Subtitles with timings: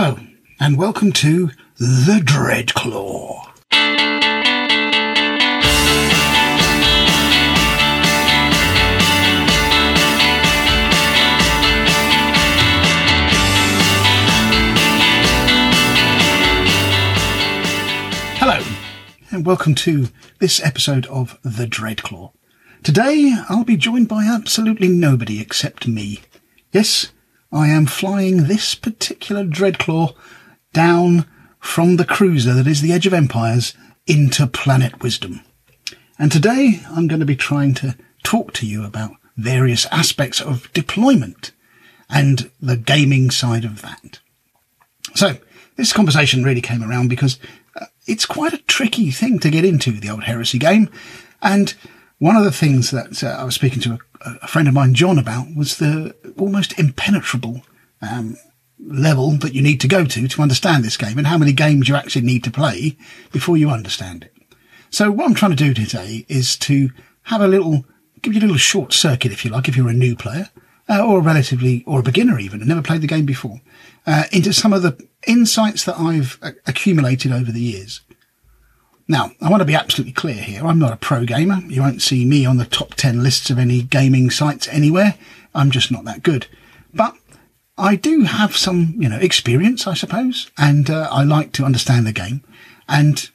[0.00, 0.16] Hello,
[0.60, 3.48] and welcome to The Dreadclaw.
[18.36, 18.64] Hello,
[19.32, 22.30] and welcome to this episode of The Dreadclaw.
[22.84, 26.20] Today, I'll be joined by absolutely nobody except me.
[26.70, 27.10] Yes,
[27.50, 30.14] I am flying this particular Dreadclaw
[30.72, 31.26] down
[31.58, 33.74] from the cruiser that is the Age of Empires
[34.06, 35.40] into Planet Wisdom.
[36.18, 40.70] And today I'm going to be trying to talk to you about various aspects of
[40.72, 41.52] deployment
[42.10, 44.18] and the gaming side of that.
[45.14, 45.38] So
[45.76, 47.38] this conversation really came around because
[47.80, 50.90] uh, it's quite a tricky thing to get into the old heresy game.
[51.40, 51.74] And
[52.18, 54.94] one of the things that uh, I was speaking to a, a, friend of mine,
[54.94, 57.62] John, about was the almost impenetrable
[58.02, 58.36] um,
[58.78, 61.88] level that you need to go to to understand this game and how many games
[61.88, 62.96] you actually need to play
[63.32, 64.32] before you understand it.
[64.90, 66.90] So what I'm trying to do today is to
[67.24, 67.84] have a little,
[68.22, 70.48] give you a little short circuit, if you like, if you're a new player,
[70.88, 73.60] uh, or a relatively, or a beginner even, and never played the game before,
[74.06, 78.00] uh, into some of the insights that I've accumulated over the years.
[79.06, 80.66] Now, I want to be absolutely clear here.
[80.66, 81.60] I'm not a pro gamer.
[81.66, 85.14] You won't see me on the top 10 lists of any gaming sites anywhere.
[85.58, 86.46] I'm just not that good.
[86.94, 87.16] But
[87.76, 92.06] I do have some, you know, experience, I suppose, and uh, I like to understand
[92.06, 92.42] the game.
[92.88, 93.28] And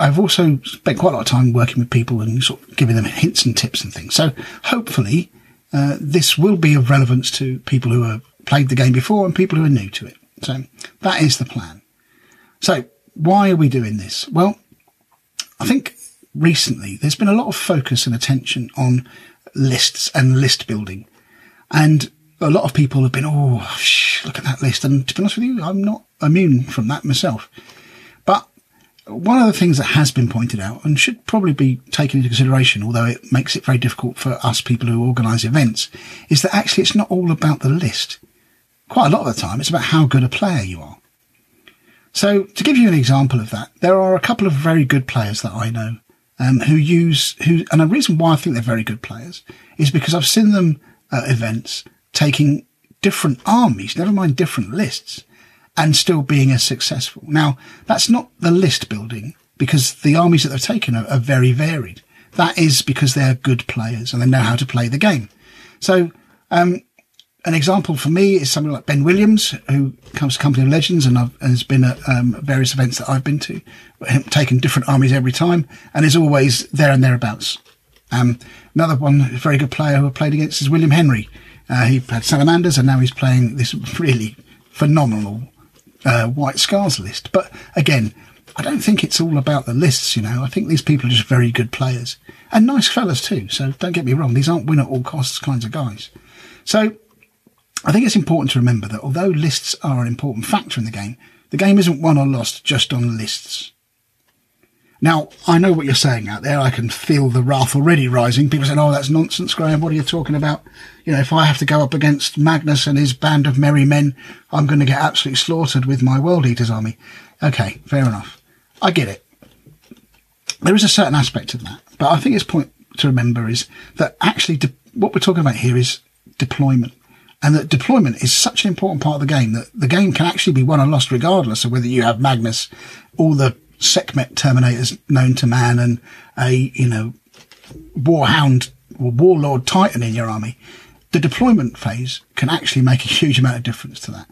[0.00, 2.96] I've also spent quite a lot of time working with people and sort of giving
[2.96, 4.14] them hints and tips and things.
[4.14, 4.32] So
[4.64, 5.30] hopefully,
[5.72, 9.34] uh, this will be of relevance to people who have played the game before and
[9.34, 10.16] people who are new to it.
[10.42, 10.64] So
[11.00, 11.82] that is the plan.
[12.60, 14.28] So why are we doing this?
[14.28, 14.56] Well,
[15.60, 15.94] I think
[16.34, 19.08] recently there's been a lot of focus and attention on
[19.54, 21.08] lists and list building.
[21.70, 24.84] And a lot of people have been, oh, shh, look at that list.
[24.84, 27.50] And to be honest with you, I'm not immune from that myself.
[28.24, 28.48] But
[29.06, 32.28] one of the things that has been pointed out and should probably be taken into
[32.28, 35.90] consideration, although it makes it very difficult for us people who organise events,
[36.28, 38.18] is that actually it's not all about the list.
[38.88, 40.98] Quite a lot of the time, it's about how good a player you are.
[42.12, 45.06] So to give you an example of that, there are a couple of very good
[45.06, 45.98] players that I know
[46.38, 49.42] um, who use who, and the reason why I think they're very good players
[49.76, 50.80] is because I've seen them
[51.10, 52.66] at events taking
[53.00, 55.24] different armies, never mind different lists,
[55.76, 57.22] and still being as successful.
[57.26, 61.52] Now, that's not the list building because the armies that they've taken are, are very
[61.52, 62.02] varied.
[62.32, 65.28] That is because they're good players and they know how to play the game.
[65.80, 66.10] So,
[66.50, 66.82] um,
[67.44, 71.06] an example for me is somebody like Ben Williams, who comes to Company of Legends
[71.06, 73.60] and, and has been at um, various events that I've been to,
[74.28, 77.58] taken different armies every time, and is always there and thereabouts.
[78.10, 78.38] Um,
[78.78, 81.28] another one, very good player who I played against is William Henry,
[81.68, 84.36] uh, he had Salamanders and now he's playing this really
[84.70, 85.42] phenomenal
[86.04, 87.32] uh, White Scars list.
[87.32, 88.14] But again,
[88.54, 90.44] I don't think it's all about the lists, you know.
[90.44, 92.18] I think these people are just very good players
[92.52, 93.48] and nice fellas too.
[93.48, 94.34] So don't get me wrong.
[94.34, 96.10] These aren't win at all costs kinds of guys.
[96.64, 96.94] So
[97.84, 100.92] I think it's important to remember that although lists are an important factor in the
[100.92, 101.16] game,
[101.50, 103.72] the game isn't won or lost just on lists.
[105.00, 106.58] Now, I know what you're saying out there.
[106.58, 108.50] I can feel the wrath already rising.
[108.50, 109.80] People saying, oh, that's nonsense, Graham.
[109.80, 110.62] What are you talking about?
[111.04, 113.84] You know, if I have to go up against Magnus and his band of merry
[113.84, 114.16] men,
[114.50, 116.98] I'm going to get absolutely slaughtered with my World Eaters army.
[117.42, 118.42] Okay, fair enough.
[118.82, 119.24] I get it.
[120.60, 121.80] There is a certain aspect of that.
[121.98, 125.56] But I think it's point to remember is that actually de- what we're talking about
[125.56, 126.00] here is
[126.38, 126.92] deployment.
[127.40, 130.26] And that deployment is such an important part of the game that the game can
[130.26, 132.68] actually be won or lost regardless of whether you have Magnus,
[133.16, 136.00] all the Sekhmet Terminators known to man and
[136.36, 137.14] a, you know,
[137.98, 140.58] Warhound or Warlord Titan in your army,
[141.12, 144.28] the deployment phase can actually make a huge amount of difference to that.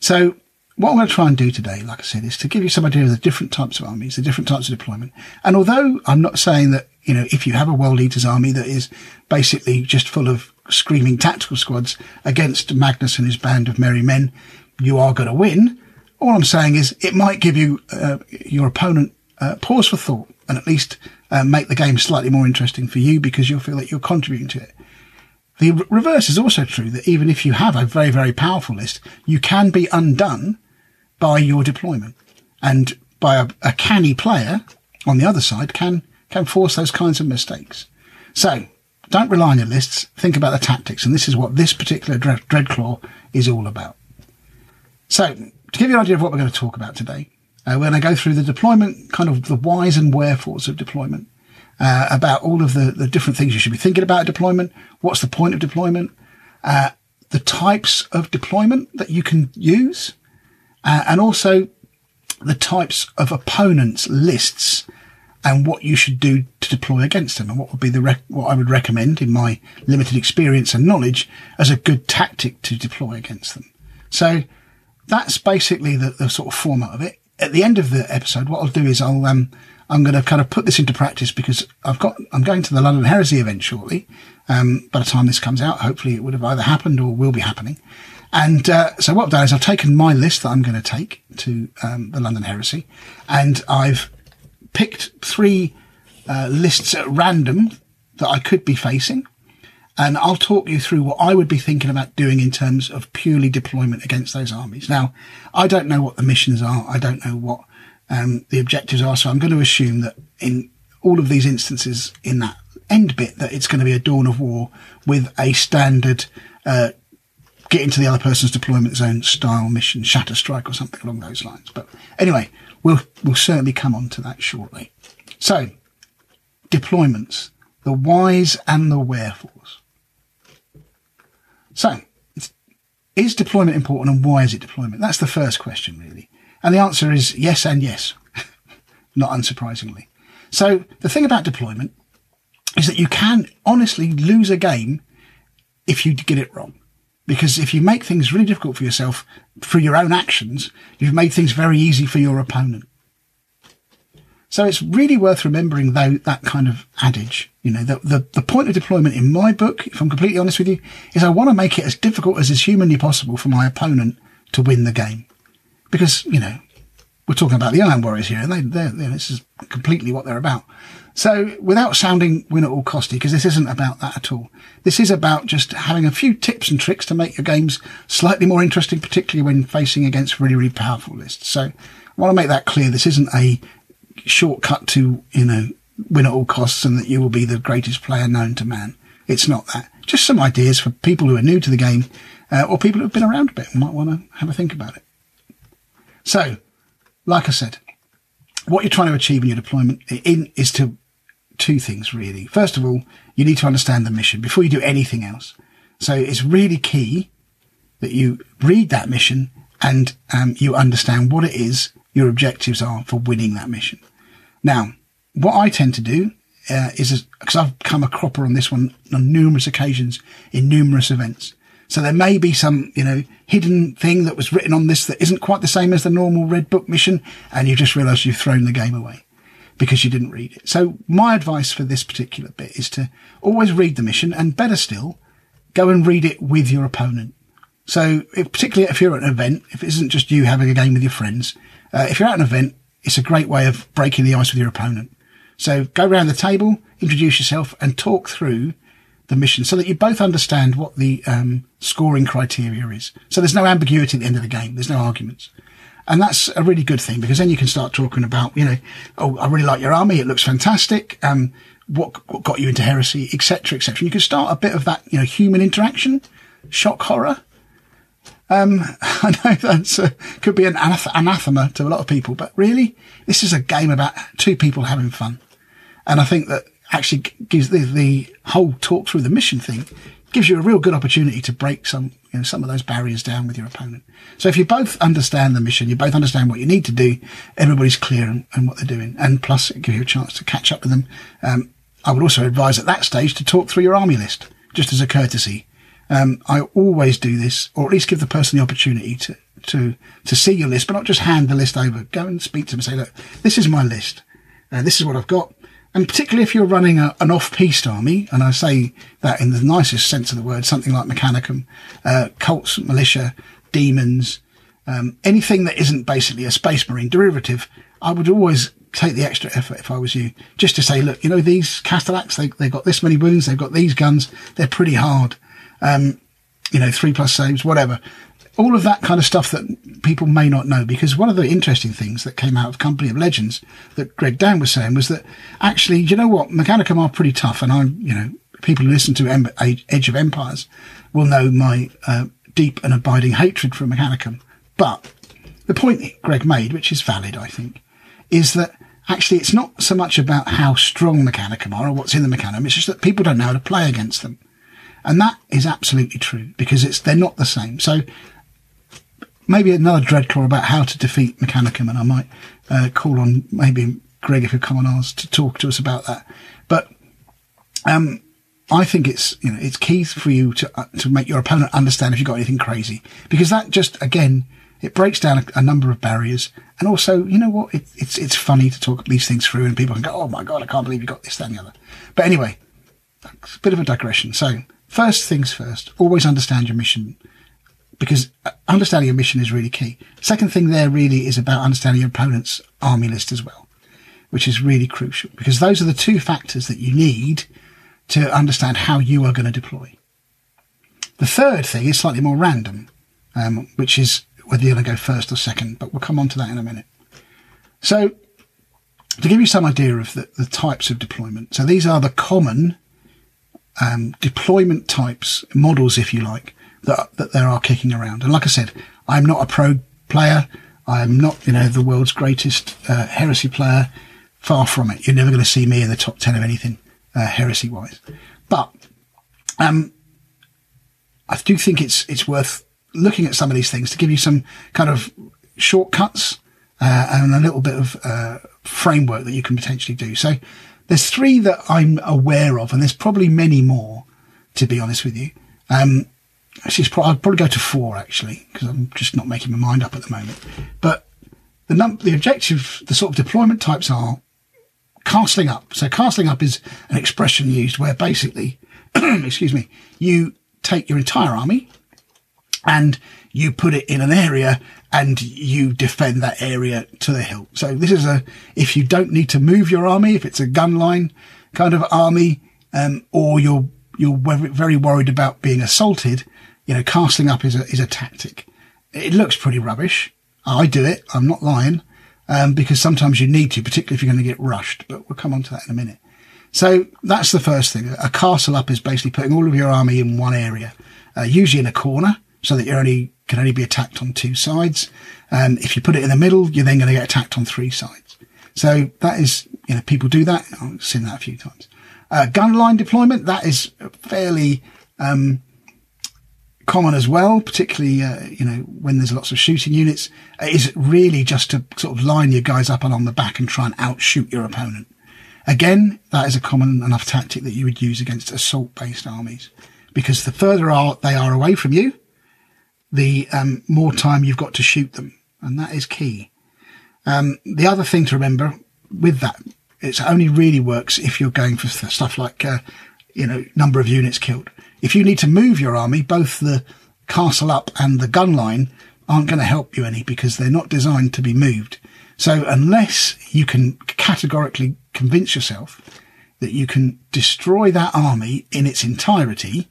[0.00, 0.36] So
[0.76, 2.68] what I'm going to try and do today, like I said, is to give you
[2.68, 5.12] some idea of the different types of armies, the different types of deployment.
[5.42, 8.52] And although I'm not saying that, you know, if you have a World Eaters army
[8.52, 8.88] that is
[9.28, 14.32] basically just full of screaming tactical squads against Magnus and his band of merry men,
[14.80, 15.78] you are going to win.
[16.20, 20.28] All I'm saying is it might give you uh, your opponent uh, pause for thought
[20.48, 20.98] and at least
[21.30, 24.48] uh, make the game slightly more interesting for you because you'll feel that you're contributing
[24.48, 24.72] to it.
[25.58, 28.76] The re- reverse is also true that even if you have a very, very powerful
[28.76, 30.58] list, you can be undone
[31.18, 32.14] by your deployment
[32.62, 34.64] and by a, a canny player
[35.06, 37.86] on the other side can, can force those kinds of mistakes.
[38.34, 38.66] So
[39.10, 40.04] don't rely on your lists.
[40.16, 41.04] Think about the tactics.
[41.04, 43.96] And this is what this particular Dreadclaw is all about.
[45.08, 47.30] So to give you an idea of what we're going to talk about today,
[47.66, 50.76] uh, we're going to go through the deployment, kind of the whys and wherefores of
[50.76, 51.28] deployment,
[51.80, 55.20] uh, about all of the, the different things you should be thinking about deployment, what's
[55.20, 56.10] the point of deployment,
[56.64, 56.90] uh,
[57.30, 60.14] the types of deployment that you can use,
[60.84, 61.68] uh, and also
[62.40, 64.86] the types of opponents lists
[65.44, 68.22] and what you should do to deploy against them and what would be the rec-
[68.28, 71.28] what I would recommend in my limited experience and knowledge
[71.58, 73.72] as a good tactic to deploy against them.
[74.10, 74.44] So
[75.08, 77.18] that's basically the, the sort of format of it.
[77.38, 79.50] At the end of the episode, what I'll do is I'll um,
[79.90, 82.74] I'm going to kind of put this into practice because I've got I'm going to
[82.74, 84.06] the London Heresy event shortly.
[84.48, 87.32] Um, by the time this comes out, hopefully it would have either happened or will
[87.32, 87.80] be happening.
[88.32, 90.82] And uh, so what I've done is I've taken my list that I'm going to
[90.82, 92.86] take to um, the London Heresy,
[93.28, 94.10] and I've
[94.74, 95.74] picked three
[96.28, 97.70] uh, lists at random
[98.16, 99.26] that I could be facing.
[99.98, 103.12] And I'll talk you through what I would be thinking about doing in terms of
[103.12, 104.88] purely deployment against those armies.
[104.88, 105.12] Now,
[105.52, 106.86] I don't know what the missions are.
[106.88, 107.64] I don't know what
[108.08, 109.16] um, the objectives are.
[109.16, 110.70] So I'm going to assume that in
[111.02, 112.56] all of these instances in that
[112.88, 114.70] end bit, that it's going to be a dawn of war
[115.04, 116.26] with a standard,
[116.64, 116.90] uh,
[117.68, 121.44] get into the other person's deployment zone style mission, shatter strike or something along those
[121.44, 121.70] lines.
[121.74, 121.88] But
[122.20, 122.50] anyway,
[122.84, 124.92] we'll, we'll certainly come on to that shortly.
[125.40, 125.70] So
[126.70, 127.50] deployments,
[127.82, 129.80] the whys and the wherefores.
[131.78, 132.00] So
[133.14, 135.00] is deployment important and why is it deployment?
[135.00, 136.28] That's the first question really.
[136.60, 138.14] And the answer is yes and yes,
[139.14, 140.08] not unsurprisingly.
[140.50, 141.92] So the thing about deployment
[142.76, 145.02] is that you can honestly lose a game
[145.86, 146.80] if you get it wrong.
[147.28, 149.24] Because if you make things really difficult for yourself
[149.60, 152.88] through your own actions, you've made things very easy for your opponent.
[154.50, 157.50] So it's really worth remembering though that kind of adage.
[157.62, 160.58] You know, the, the, the point of deployment in my book, if I'm completely honest
[160.58, 160.80] with you,
[161.14, 164.16] is I want to make it as difficult as is humanly possible for my opponent
[164.52, 165.26] to win the game.
[165.90, 166.58] Because, you know,
[167.26, 170.38] we're talking about the Iron Warriors here, and they, they're, this is completely what they're
[170.38, 170.64] about.
[171.12, 174.48] So, without sounding win at all costy, because this isn't about that at all.
[174.84, 178.46] This is about just having a few tips and tricks to make your games slightly
[178.46, 181.48] more interesting, particularly when facing against really, really powerful lists.
[181.48, 181.72] So, I
[182.16, 182.90] want to make that clear.
[182.90, 183.60] This isn't a
[184.26, 185.68] shortcut to, you know,
[186.10, 188.96] win at all costs and that you will be the greatest player known to man.
[189.26, 189.90] It's not that.
[190.06, 192.06] Just some ideas for people who are new to the game,
[192.50, 194.54] uh, or people who have been around a bit and might want to have a
[194.54, 195.02] think about it.
[196.24, 196.56] So,
[197.26, 197.78] like I said,
[198.66, 200.96] what you're trying to achieve in your deployment in is to
[201.58, 202.46] two things really.
[202.46, 203.02] First of all,
[203.34, 205.54] you need to understand the mission before you do anything else.
[206.00, 207.30] So it's really key
[208.00, 209.50] that you read that mission
[209.82, 214.00] and um, you understand what it is your objectives are for winning that mission.
[214.62, 214.92] Now,
[215.34, 216.32] what I tend to do
[216.70, 220.20] uh, is because I've come a cropper on this one on numerous occasions
[220.52, 221.54] in numerous events.
[221.88, 225.22] So there may be some, you know, hidden thing that was written on this that
[225.22, 227.22] isn't quite the same as the normal red book mission.
[227.50, 229.24] And you just realize you've thrown the game away
[229.78, 230.68] because you didn't read it.
[230.68, 233.10] So my advice for this particular bit is to
[233.40, 235.18] always read the mission and better still,
[235.72, 237.34] go and read it with your opponent.
[237.86, 240.74] So if, particularly if you're at an event, if it isn't just you having a
[240.74, 241.56] game with your friends,
[241.94, 242.74] uh, if you're at an event,
[243.08, 245.10] it's a great way of breaking the ice with your opponent.
[245.56, 248.74] So go around the table, introduce yourself and talk through
[249.28, 253.12] the mission so that you both understand what the um, scoring criteria is.
[253.30, 254.74] So there's no ambiguity at the end of the game.
[254.74, 255.48] There's no arguments.
[256.06, 258.76] And that's a really good thing because then you can start talking about, you know,
[259.16, 260.20] oh, I really like your army.
[260.20, 261.18] It looks fantastic.
[261.22, 261.54] Um,
[261.86, 264.04] what, what got you into heresy, etc., etc.
[264.04, 266.20] You can start a bit of that, you know, human interaction,
[266.68, 267.40] shock horror.
[268.50, 272.34] Um, I know that uh, could be an anath- anathema to a lot of people,
[272.34, 275.40] but really, this is a game about two people having fun.
[276.06, 279.84] And I think that actually gives the, the whole talk through the mission thing
[280.32, 283.22] gives you a real good opportunity to break some, you know, some of those barriers
[283.22, 284.02] down with your opponent.
[284.36, 287.16] So if you both understand the mission, you both understand what you need to do,
[287.56, 289.16] everybody's clear on what they're doing.
[289.18, 291.06] And plus it gives you a chance to catch up with them.
[291.42, 291.70] Um,
[292.04, 295.00] I would also advise at that stage to talk through your army list, just as
[295.00, 295.66] a courtesy.
[296.10, 299.36] Um, I always do this, or at least give the person the opportunity to,
[299.66, 302.04] to, to see your list, but not just hand the list over.
[302.04, 303.12] Go and speak to them and say, look,
[303.42, 304.22] this is my list.
[304.72, 305.54] Uh, this is what I've got.
[305.94, 309.62] And particularly if you're running a, an off-piste army, and I say that in the
[309.62, 311.66] nicest sense of the word, something like Mechanicum,
[312.04, 313.34] uh, cults, militia,
[313.72, 314.40] demons,
[314.86, 317.68] um, anything that isn't basically a space marine derivative,
[318.00, 321.22] I would always take the extra effort if I was you, just to say, look,
[321.22, 324.66] you know, these Castellax, they, they've got this many wounds, they've got these guns, they're
[324.66, 325.36] pretty hard.
[325.80, 326.20] Um,
[326.70, 328.00] you know, three plus saves, whatever
[328.58, 330.84] all of that kind of stuff that people may not know.
[330.84, 333.62] Because one of the interesting things that came out of Company of Legends
[333.94, 335.24] that Greg Down was saying was that
[335.60, 338.30] actually, you know what, Mechanicum are pretty tough, and I, you know,
[338.60, 340.68] people who listen to em- Age of Empires
[341.12, 344.40] will know my uh, deep and abiding hatred for Mechanicum.
[344.76, 345.12] But
[345.66, 347.80] the point Greg made, which is valid, I think,
[348.30, 348.72] is that
[349.08, 352.66] actually it's not so much about how strong Mechanicum are or what's in the Mechanicum.
[352.66, 354.40] It's just that people don't know how to play against them.
[355.04, 357.80] And that is absolutely true because it's, they're not the same.
[357.80, 358.00] So
[359.46, 362.26] maybe another Dreadclaw about how to defeat Mechanicum, and I might
[362.70, 366.04] uh, call on maybe Greg if he'll come on ours to talk to us about
[366.06, 366.26] that.
[366.68, 366.88] But
[367.86, 368.22] um,
[368.70, 371.74] I think it's you know it's key for you to uh, to make your opponent
[371.74, 373.02] understand if you've got anything crazy.
[373.28, 374.44] Because that just again
[374.80, 376.52] it breaks down a, a number of barriers.
[376.78, 377.74] And also you know what?
[377.74, 380.44] It, it's it's funny to talk these things through and people can go oh my
[380.44, 381.72] god I can't believe you got this that and the other.
[382.14, 382.58] But anyway
[383.24, 384.32] a bit of a digression.
[384.32, 387.16] So first things first always understand your mission
[387.98, 392.00] because uh, understanding your mission is really key second thing there really is about understanding
[392.00, 393.68] your opponent's army list as well
[394.30, 397.44] which is really crucial because those are the two factors that you need
[398.08, 399.94] to understand how you are going to deploy.
[401.18, 402.88] The third thing is slightly more random,
[403.34, 406.28] um, which is whether you're going to go first or second, but we'll come on
[406.30, 406.86] to that in a minute.
[407.80, 408.12] So,
[409.20, 412.08] to give you some idea of the, the types of deployment, so these are the
[412.08, 412.76] common
[413.80, 418.22] um, deployment types, models, if you like, that, that there are kicking around.
[418.22, 418.72] And like I said,
[419.06, 420.48] I'm not a pro player.
[420.86, 423.90] I am not, you know, the world's greatest uh, heresy player.
[424.38, 425.06] Far from it.
[425.06, 426.78] You're never going to see me in the top 10 of anything
[427.14, 428.00] uh, heresy wise.
[428.48, 428.72] But
[429.58, 429.92] um,
[431.28, 434.16] I do think it's it's worth looking at some of these things to give you
[434.16, 435.12] some kind of
[435.56, 436.38] shortcuts
[436.80, 440.14] uh, and a little bit of uh, framework that you can potentially do.
[440.14, 440.34] So
[440.88, 444.04] there's three that I'm aware of, and there's probably many more.
[444.54, 445.30] To be honest with you,
[445.70, 446.06] um,
[446.64, 449.84] actually, pro- I'd probably go to four actually because I'm just not making my mind
[449.84, 450.36] up at the moment.
[450.80, 451.06] But
[451.68, 454.20] the num- the objective, the sort of deployment types are
[455.04, 455.74] castling up.
[455.74, 458.58] So castling up is an expression used where basically,
[458.94, 459.68] excuse me,
[459.98, 461.68] you take your entire army
[462.66, 462.98] and
[463.30, 464.60] you put it in an area
[464.92, 467.48] and you defend that area to the hilt.
[467.52, 468.24] So this is a,
[468.56, 471.12] if you don't need to move your army, if it's a gun line
[471.54, 472.40] kind of army,
[472.72, 473.68] um, or you're,
[473.98, 476.24] you're very worried about being assaulted,
[476.66, 478.46] you know, castling up is a, is a tactic.
[478.92, 480.14] It looks pretty rubbish.
[480.46, 481.02] I do it.
[481.12, 481.82] I'm not lying
[482.28, 484.86] um, because sometimes you need to, particularly if you're going to get rushed.
[484.88, 485.98] But we'll come on to that in a minute.
[486.52, 487.94] So that's the first thing.
[488.02, 490.72] A castle up is basically putting all of your army in one area,
[491.16, 494.34] uh, usually in a corner, so that you're only can only be attacked on two
[494.34, 494.90] sides.
[495.30, 497.44] And if you put it in the middle, you're then going to get attacked on
[497.44, 498.16] three sides.
[498.54, 500.46] So that is, you know, people do that.
[500.60, 501.68] I've seen that a few times.
[502.10, 504.62] Uh, gun line deployment, that is fairly,
[504.98, 505.42] um,
[506.68, 510.10] common as well, particularly, uh, you know, when there's lots of shooting units,
[510.42, 513.66] is really just to sort of line your guys up along the back and try
[513.66, 514.86] and outshoot your opponent.
[515.46, 519.50] Again, that is a common enough tactic that you would use against assault based armies
[519.94, 521.98] because the further are, they are away from you,
[522.90, 525.18] the um, more time you've got to shoot them.
[525.40, 526.30] And that is key.
[527.06, 528.54] Um, the other thing to remember
[528.90, 529.40] with that,
[529.80, 532.58] it only really works if you're going for stuff like, uh,
[533.14, 534.50] you know, number of units killed.
[534.82, 536.64] If you need to move your army, both the
[537.06, 538.70] castle up and the gun line
[539.08, 541.78] aren't going to help you any because they're not designed to be moved.
[542.16, 545.80] So unless you can categorically convince yourself
[546.40, 549.68] that you can destroy that army in its entirety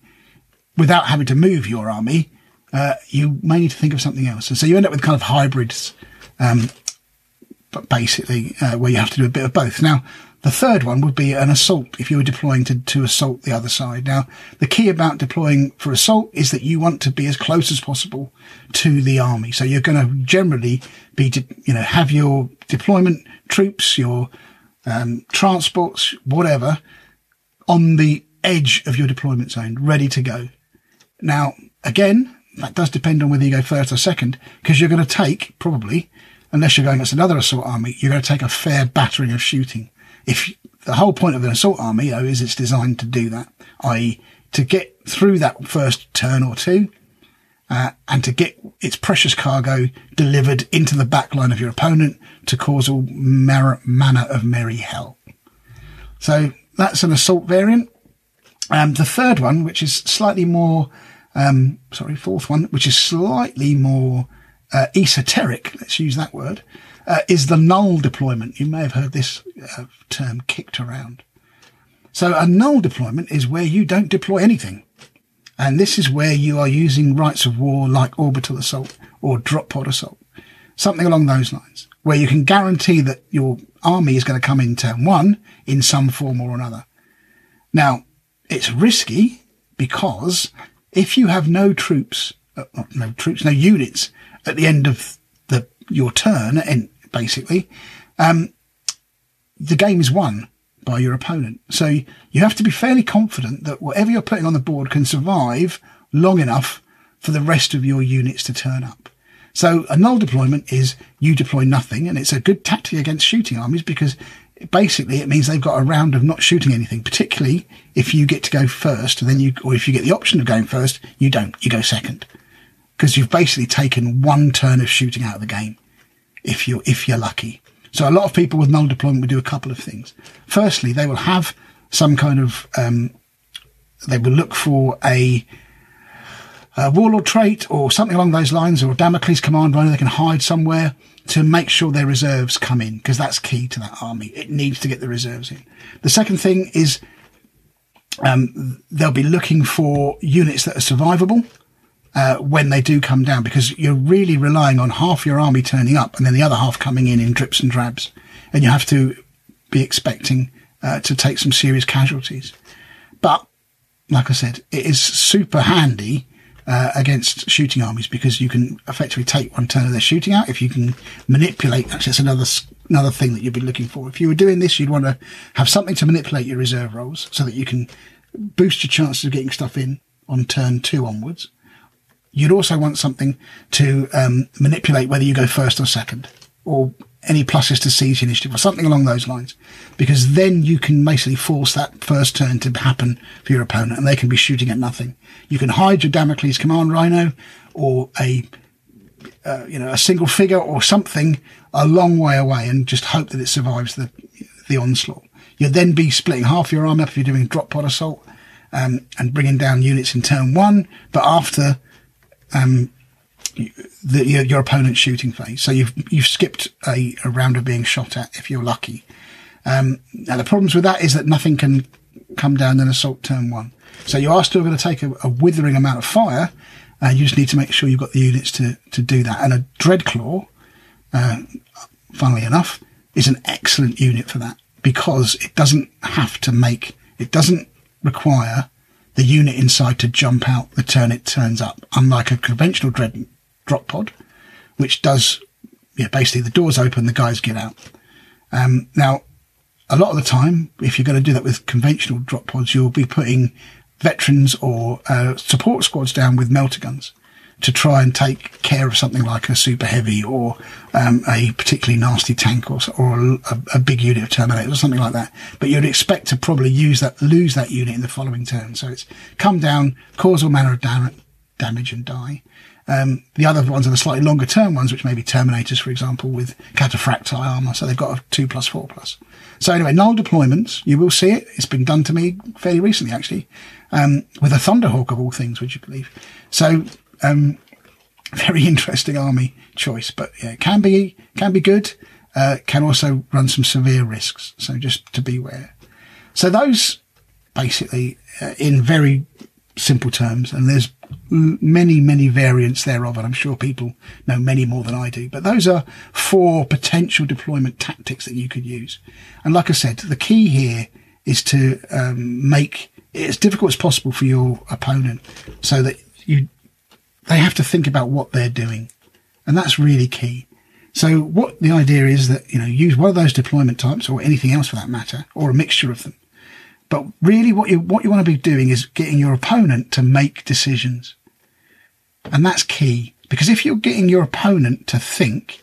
[0.77, 2.31] without having to move your army,
[2.77, 4.49] uh, you may need to think of something else.
[4.49, 5.93] And so you end up with kind of hybrids,
[6.39, 6.69] um,
[7.89, 9.81] basically, uh, where you have to do a bit of both.
[9.81, 10.03] Now,
[10.43, 13.51] the third one would be an assault if you were deploying to, to assault the
[13.51, 14.05] other side.
[14.05, 14.27] Now,
[14.59, 17.81] the key about deploying for assault is that you want to be as close as
[17.81, 18.31] possible
[18.73, 19.51] to the army.
[19.51, 20.81] So you're going to generally
[21.15, 21.33] be,
[21.65, 24.29] you know, have your deployment troops, your
[24.85, 26.79] um, transports, whatever,
[27.67, 30.49] on the edge of your deployment zone, ready to go.
[31.21, 35.03] Now, again, that does depend on whether you go first or second, because you're going
[35.03, 36.09] to take, probably,
[36.51, 39.41] unless you're going against another assault army, you're going to take a fair battering of
[39.41, 39.89] shooting
[40.27, 43.51] if the whole point of an assault army, though, is it's designed to do that,
[43.81, 44.21] i.e.,
[44.51, 46.89] to get through that first turn or two,
[47.69, 52.19] uh, and to get its precious cargo delivered into the back line of your opponent
[52.45, 55.17] to cause all mar- manner of merry hell.
[56.19, 57.89] So that's an assault variant.
[58.69, 60.89] Um, the third one, which is slightly more,
[61.35, 64.27] um, sorry, fourth one, which is slightly more
[64.73, 66.63] uh, esoteric, let's use that word,
[67.05, 68.59] uh, is the null deployment.
[68.59, 69.43] You may have heard this
[69.77, 71.23] uh, term kicked around.
[72.11, 74.83] So a null deployment is where you don't deploy anything.
[75.57, 79.69] And this is where you are using rights of war like orbital assault or drop
[79.69, 80.19] pod assault,
[80.75, 84.59] something along those lines, where you can guarantee that your army is going to come
[84.59, 86.85] in turn one in some form or another.
[87.73, 88.03] Now,
[88.49, 89.43] it's risky
[89.77, 90.51] because
[90.91, 92.65] if you have no troops, uh,
[92.95, 94.11] no troops, no units
[94.45, 95.17] at the end of
[95.47, 97.69] the your turn, and basically,
[98.17, 98.53] um,
[99.59, 100.47] the game is won
[100.83, 101.59] by your opponent.
[101.69, 101.99] So
[102.31, 105.81] you have to be fairly confident that whatever you're putting on the board can survive
[106.13, 106.81] long enough
[107.19, 109.09] for the rest of your units to turn up.
[109.53, 113.57] So a null deployment is you deploy nothing, and it's a good tactic against shooting
[113.57, 114.15] armies because
[114.71, 117.03] basically it means they've got a round of not shooting anything.
[117.03, 120.39] Particularly if you get to go first, then you, or if you get the option
[120.39, 121.55] of going first, you don't.
[121.63, 122.25] You go second
[122.95, 125.77] because you've basically taken one turn of shooting out of the game.
[126.43, 127.61] If you're if you're lucky.
[127.91, 130.13] So a lot of people with null deployment will do a couple of things.
[130.45, 131.55] Firstly, they will have
[131.89, 133.11] some kind of um,
[134.07, 135.45] they will look for a,
[136.75, 140.41] a warlord trait or something along those lines, or Damocles command rhino they can hide
[140.41, 140.95] somewhere
[141.27, 144.27] to make sure their reserves come in, because that's key to that army.
[144.27, 145.63] It needs to get the reserves in.
[146.01, 146.99] The second thing is
[148.25, 151.45] um, they'll be looking for units that are survivable.
[152.15, 155.95] Uh, when they do come down, because you're really relying on half your army turning
[155.95, 158.11] up and then the other half coming in in drips and drabs,
[158.51, 159.15] and you have to
[159.69, 160.49] be expecting
[160.81, 162.53] uh, to take some serious casualties.
[163.21, 163.45] But
[164.09, 166.25] like I said, it is super handy
[166.67, 170.49] uh, against shooting armies because you can effectively take one turn of their shooting out.
[170.49, 170.95] If you can
[171.27, 172.45] manipulate, that's another
[172.89, 174.07] another thing that you'd be looking for.
[174.09, 175.17] If you were doing this, you'd want to
[175.55, 177.87] have something to manipulate your reserve rolls so that you can
[178.37, 181.49] boost your chances of getting stuff in on turn two onwards.
[182.31, 183.37] You'd also want something
[183.71, 186.27] to um, manipulate whether you go first or second,
[186.65, 186.93] or
[187.27, 189.55] any pluses to seize initiative or something along those lines,
[189.97, 194.07] because then you can basically force that first turn to happen for your opponent and
[194.07, 195.15] they can be shooting at nothing.
[195.49, 197.33] You can hide your Damocles command rhino
[197.73, 198.43] or a,
[199.45, 201.39] uh, you know, a single figure or something
[201.73, 204.09] a long way away and just hope that it survives the,
[204.67, 205.23] the onslaught.
[205.57, 208.23] You'll then be splitting half your army up if you're doing drop pod assault,
[208.71, 211.79] um, and bringing down units in turn one, but after,
[212.53, 212.91] um,
[214.03, 215.61] the, your, your opponent's shooting phase.
[215.61, 219.03] So you've you've skipped a, a round of being shot at if you're lucky.
[219.65, 221.87] Um, now the problems with that is that nothing can
[222.37, 223.73] come down in assault turn one.
[224.05, 226.51] So you are still going to take a, a withering amount of fire,
[227.01, 229.41] and you just need to make sure you've got the units to to do that.
[229.41, 230.47] And a Dreadclaw,
[231.13, 231.37] uh,
[232.13, 232.81] funnily enough,
[233.15, 237.67] is an excellent unit for that because it doesn't have to make it doesn't
[238.03, 238.69] require
[239.15, 243.25] the unit inside to jump out the turn it turns up, unlike a conventional dread
[243.67, 244.11] drop pod,
[244.77, 245.39] which does,
[245.95, 247.75] yeah, basically the doors open, the guys get out.
[248.51, 249.21] Um, now,
[249.89, 252.73] a lot of the time, if you're going to do that with conventional drop pods,
[252.73, 253.53] you'll be putting
[253.99, 257.13] veterans or uh, support squads down with melta guns
[257.61, 260.55] to try and take care of something like a super heavy or
[260.93, 264.99] um, a particularly nasty tank or, or a, a, big unit of terminators or something
[264.99, 265.33] like that.
[265.59, 268.75] But you'd expect to probably use that, lose that unit in the following turn.
[268.75, 269.07] So it's
[269.39, 271.15] come down, cause all manner of dam-
[271.57, 272.43] damage and die.
[272.87, 275.91] Um, the other ones are the slightly longer term ones, which may be Terminators, for
[275.91, 277.73] example, with cataphractii armor.
[277.73, 279.17] So they've got a two plus four plus.
[279.59, 281.47] So anyway, null deployments, you will see it.
[281.55, 283.47] It's been done to me fairly recently, actually,
[283.91, 286.09] um, with a Thunderhawk of all things, would you believe?
[286.49, 286.85] So,
[287.23, 287.57] um,
[288.33, 291.93] very interesting army choice, but yeah, can be, can be good.
[292.35, 294.53] Uh, can also run some severe risks.
[294.57, 295.75] So just to beware.
[296.33, 296.99] So those
[297.55, 299.25] basically, uh, in very
[299.75, 300.91] simple terms, and there's
[301.29, 303.93] many, many variants thereof, and I'm sure people
[304.25, 305.29] know many more than I do.
[305.29, 308.99] But those are four potential deployment tactics that you could use.
[309.43, 310.87] And like I said, the key here
[311.25, 315.21] is to um, make it as difficult as possible for your opponent,
[315.61, 316.47] so that you
[317.27, 318.89] they have to think about what they're doing,
[319.45, 320.47] and that's really key.
[320.93, 324.21] So what the idea is that you know use one of those deployment types or
[324.21, 326.15] anything else for that matter, or a mixture of them
[326.89, 330.01] but really what you, what you want to be doing is getting your opponent to
[330.01, 331.15] make decisions.
[332.25, 335.61] And that's key because if you're getting your opponent to think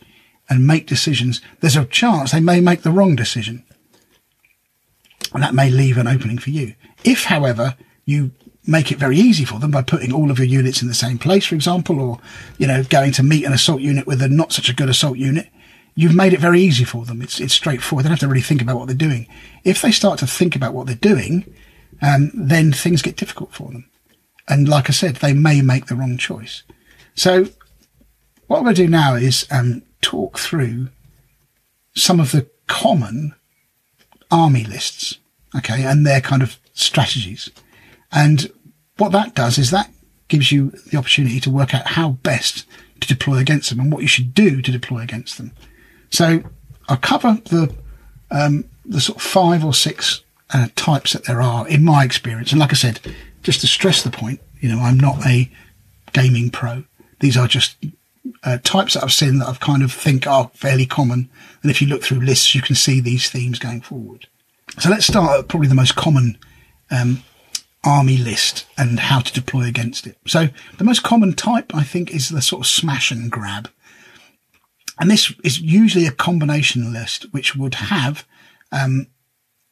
[0.49, 3.65] and make decisions, there's a chance they may make the wrong decision.
[5.33, 6.75] And that may leave an opening for you.
[7.03, 8.33] If, however, you
[8.67, 11.19] make it very easy for them by putting all of your units in the same
[11.19, 12.19] place, for example, or,
[12.59, 15.19] you know, going to meet an assault unit with a not such a good assault
[15.19, 15.49] unit,
[15.95, 17.23] you've made it very easy for them.
[17.23, 18.05] It's, it's straightforward.
[18.05, 19.27] They don't have to really think about what they're doing.
[19.63, 21.53] If they start to think about what they're doing,
[22.03, 23.89] um, then things get difficult for them.
[24.49, 26.63] And like I said, they may make the wrong choice.
[27.15, 27.47] So
[28.47, 30.89] what I'm going to do now is um, talk through
[31.95, 33.35] some of the common
[34.31, 35.19] army lists,
[35.57, 37.51] okay, and their kind of strategies.
[38.13, 38.51] And
[38.97, 39.91] what that does is that
[40.29, 42.67] gives you the opportunity to work out how best
[43.01, 45.53] to deploy against them and what you should do to deploy against them.
[46.15, 46.45] So
[46.89, 47.75] I'll cover the
[48.31, 50.23] um, the sort of five or six
[50.53, 52.53] uh, types that there are in my experience.
[52.53, 53.01] And like I said,
[53.43, 55.51] just to stress the point, you know, I'm not a
[56.13, 56.85] gaming pro.
[57.19, 57.77] These are just
[58.45, 61.29] uh, types that I've seen that I've kind of think are fairly common.
[61.63, 64.29] And if you look through lists, you can see these themes going forward.
[64.79, 66.39] So let's start at probably the most common
[66.93, 67.25] um,
[67.83, 70.17] army list and how to deploy against it.
[70.29, 70.49] So
[70.79, 73.69] the most common type, I think, is the sort of smash and grab
[74.99, 78.27] and this is usually a combination list, which would have
[78.71, 79.09] um,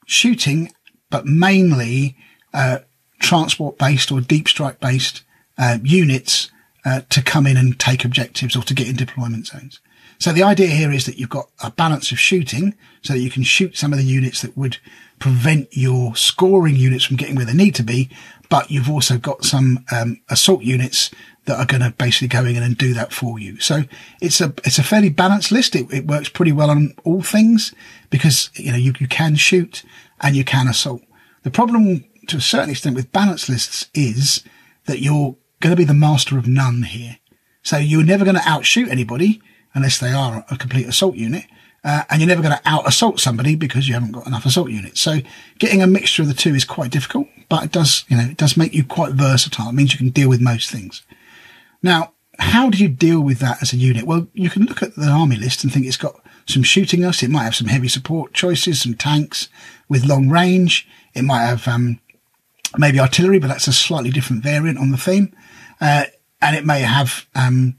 [0.07, 0.73] shooting,
[1.11, 2.17] but mainly
[2.53, 2.79] uh,
[3.21, 5.23] transport based or deep strike based
[5.59, 6.51] uh, units
[6.85, 9.81] uh, to come in and take objectives or to get in deployment zones.
[10.19, 13.31] So the idea here is that you've got a balance of shooting so that you
[13.31, 14.79] can shoot some of the units that would
[15.19, 18.09] prevent your scoring units from getting where they need to be.
[18.49, 21.11] But you've also got some um, assault units
[21.45, 23.59] that are going to basically go in and do that for you.
[23.59, 23.83] So
[24.21, 25.75] it's a, it's a fairly balanced list.
[25.75, 27.75] It, it works pretty well on all things
[28.11, 29.83] because, you know, you, you can shoot
[30.21, 31.03] and you can assault.
[31.43, 34.45] The problem to a certain extent with balanced lists is
[34.87, 37.19] that you're going to be the master of none here.
[37.63, 39.41] So you're never going to outshoot anybody
[39.75, 41.47] unless they are a complete assault unit.
[41.85, 44.71] Uh, and you're never going to out assault somebody because you haven't got enough assault
[44.71, 45.01] units.
[45.01, 45.19] So
[45.59, 48.37] getting a mixture of the two is quite difficult, but it does, you know, it
[48.37, 49.69] does make you quite versatile.
[49.69, 51.03] It means you can deal with most things.
[51.83, 54.05] Now, how do you deal with that as a unit?
[54.05, 57.23] Well, you can look at the army list and think it's got some shooting us.
[57.23, 59.49] It might have some heavy support choices, some tanks
[59.89, 60.89] with long range.
[61.15, 62.01] It might have, um,
[62.77, 65.35] maybe artillery, but that's a slightly different variant on the theme.
[65.81, 66.05] Uh,
[66.41, 67.77] and it may have, um,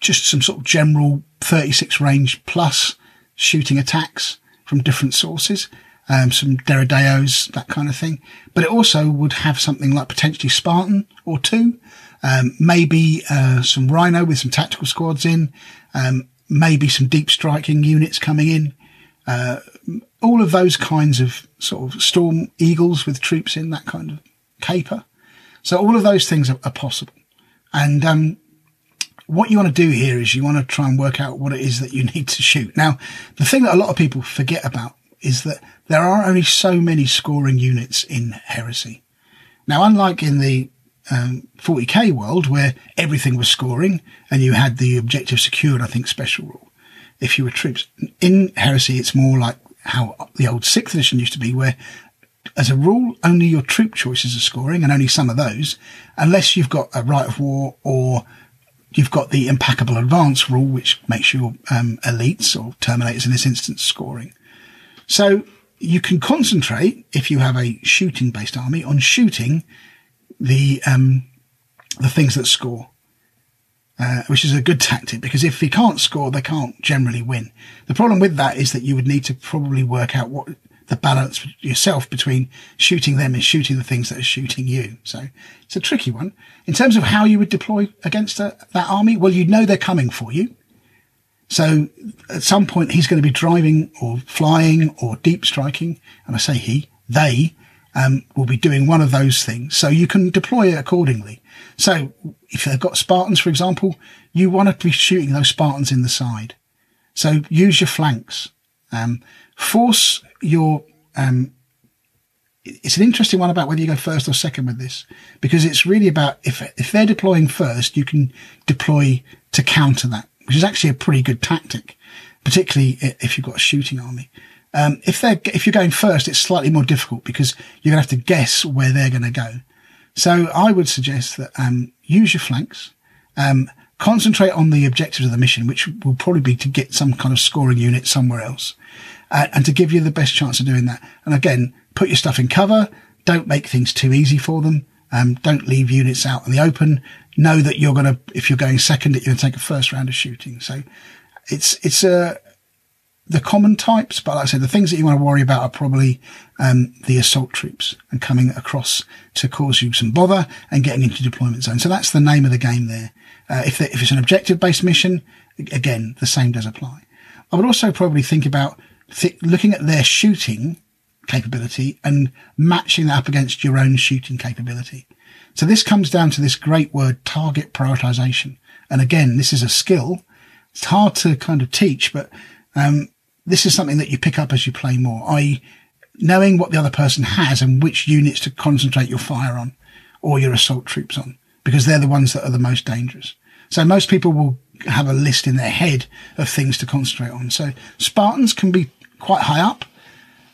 [0.00, 2.96] just some sort of general 36 range plus
[3.34, 5.68] shooting attacks from different sources.
[6.08, 8.20] Um, some Deredeos, that kind of thing.
[8.52, 11.78] But it also would have something like potentially Spartan or two,
[12.22, 15.52] um, maybe uh, some Rhino with some tactical squads in,
[15.94, 18.74] um, maybe some deep striking units coming in.
[19.26, 19.60] Uh,
[20.22, 24.20] all of those kinds of sort of Storm Eagles with troops in, that kind of
[24.60, 25.04] caper.
[25.62, 27.14] So all of those things are, are possible.
[27.72, 28.36] And um,
[29.26, 31.52] what you want to do here is you want to try and work out what
[31.52, 32.76] it is that you need to shoot.
[32.76, 32.98] Now,
[33.36, 36.80] the thing that a lot of people forget about is that there are only so
[36.80, 39.02] many scoring units in Heresy.
[39.66, 40.70] Now, unlike in the
[41.10, 46.06] um, 40k world where everything was scoring and you had the objective secured, I think
[46.06, 46.72] special rule.
[47.20, 47.86] If you were troops
[48.20, 51.76] in Heresy, it's more like how the old sixth edition used to be, where
[52.56, 55.78] as a rule, only your troop choices are scoring and only some of those,
[56.16, 58.24] unless you've got a right of war or
[58.92, 63.46] You've got the impeccable advance rule, which makes your um, elites or terminators in this
[63.46, 64.34] instance scoring.
[65.06, 65.44] So
[65.78, 69.64] you can concentrate if you have a shooting based army on shooting
[70.38, 71.26] the um,
[71.98, 72.90] the things that score,
[73.98, 77.52] uh, which is a good tactic because if they can't score, they can't generally win.
[77.86, 80.48] The problem with that is that you would need to probably work out what
[80.90, 84.96] the balance yourself between shooting them and shooting the things that are shooting you.
[85.04, 85.28] So
[85.62, 86.32] it's a tricky one.
[86.66, 89.76] In terms of how you would deploy against a, that army, well, you know they're
[89.76, 90.56] coming for you.
[91.48, 91.88] So
[92.28, 96.00] at some point he's going to be driving or flying or deep striking.
[96.26, 97.54] And I say he, they,
[97.94, 99.76] um, will be doing one of those things.
[99.76, 101.42] So you can deploy it accordingly.
[101.76, 102.12] So
[102.48, 103.96] if they've got Spartans, for example,
[104.32, 106.54] you want to be shooting those Spartans in the side.
[107.14, 108.50] So use your flanks.
[108.92, 109.22] Um,
[109.56, 110.84] force your
[111.16, 111.52] um,
[112.64, 115.06] it's an interesting one about whether you go first or second with this
[115.40, 118.32] because it's really about if if they're deploying first, you can
[118.66, 119.22] deploy
[119.52, 121.96] to counter that, which is actually a pretty good tactic,
[122.44, 124.30] particularly if you've got a shooting army.
[124.72, 128.10] Um, if they're if you're going first, it's slightly more difficult because you're gonna have
[128.10, 129.60] to guess where they're going to go.
[130.14, 132.92] So I would suggest that um, use your flanks.
[133.36, 137.12] Um, concentrate on the objectives of the mission, which will probably be to get some
[137.12, 138.74] kind of scoring unit somewhere else
[139.30, 141.06] uh, and to give you the best chance of doing that.
[141.24, 142.88] And again, put your stuff in cover.
[143.24, 144.86] Don't make things too easy for them.
[145.12, 147.02] Um, don't leave units out in the open.
[147.36, 149.60] Know that you're going to, if you're going second, that you're going to take a
[149.60, 150.60] first round of shooting.
[150.60, 150.82] So
[151.48, 152.36] it's, it's, uh,
[153.30, 155.62] the common types, but like I said, the things that you want to worry about
[155.62, 156.20] are probably,
[156.58, 161.22] um, the assault troops and coming across to cause you some bother and getting into
[161.22, 161.78] deployment zone.
[161.78, 163.12] So that's the name of the game there.
[163.48, 165.22] Uh, if, if it's an objective based mission,
[165.72, 167.06] again, the same does apply.
[167.52, 168.80] I would also probably think about
[169.14, 170.80] th- looking at their shooting
[171.28, 175.06] capability and matching that up against your own shooting capability.
[175.54, 178.58] So this comes down to this great word, target prioritization.
[178.90, 180.24] And again, this is a skill.
[180.72, 182.28] It's hard to kind of teach, but,
[182.74, 183.08] um,
[183.46, 185.62] this is something that you pick up as you play more, i.e.
[186.16, 189.74] knowing what the other person has and which units to concentrate your fire on
[190.22, 193.34] or your assault troops on, because they're the ones that are the most dangerous.
[193.70, 197.50] So most people will have a list in their head of things to concentrate on.
[197.50, 199.84] So Spartans can be quite high up.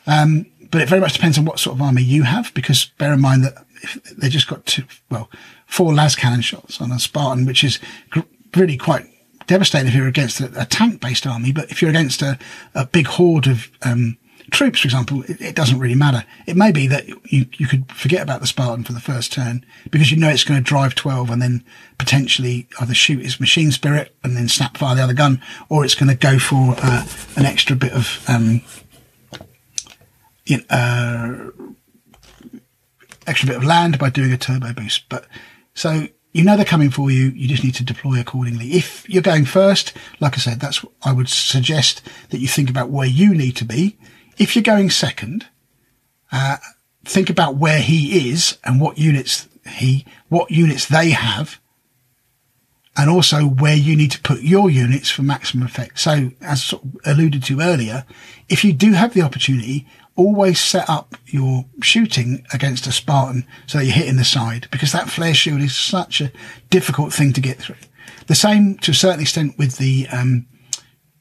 [0.07, 3.12] Um, but it very much depends on what sort of army you have, because bear
[3.12, 5.31] in mind that if they just got two, well,
[5.66, 7.79] four las cannon shots on a Spartan, which is
[8.55, 9.07] really quite
[9.46, 11.52] devastating if you're against a, a tank based army.
[11.52, 12.38] But if you're against a,
[12.74, 14.18] a big horde of, um,
[14.50, 16.24] troops, for example, it, it, doesn't really matter.
[16.46, 19.64] It may be that you, you could forget about the Spartan for the first turn
[19.90, 21.64] because you know it's going to drive 12 and then
[21.98, 25.94] potentially either shoot its machine spirit and then snap fire the other gun, or it's
[25.94, 27.06] going to go for uh,
[27.37, 28.62] an extra bit of, um,
[30.44, 31.50] you know, uh,
[33.26, 35.09] extra bit of land by doing a turbo boost.
[35.09, 35.26] But
[35.74, 36.06] so
[36.37, 37.31] you know they're coming for you.
[37.31, 38.72] You just need to deploy accordingly.
[38.72, 42.90] If you're going first, like I said, that's I would suggest that you think about
[42.90, 43.96] where you need to be.
[44.37, 45.46] If you're going second,
[46.31, 46.59] uh,
[47.07, 51.59] think about where he is and what units he, what units they have,
[52.99, 55.99] and also where you need to put your units for maximum effect.
[55.99, 56.75] So, as
[57.07, 58.05] alluded to earlier,
[58.51, 63.79] if you do have the opportunity, always set up your shooting against a Spartan so
[63.79, 66.33] you're hitting the side because that flare shield is such a
[66.70, 67.76] difficult thing to get through.
[68.26, 70.46] The same to a certain extent with the um,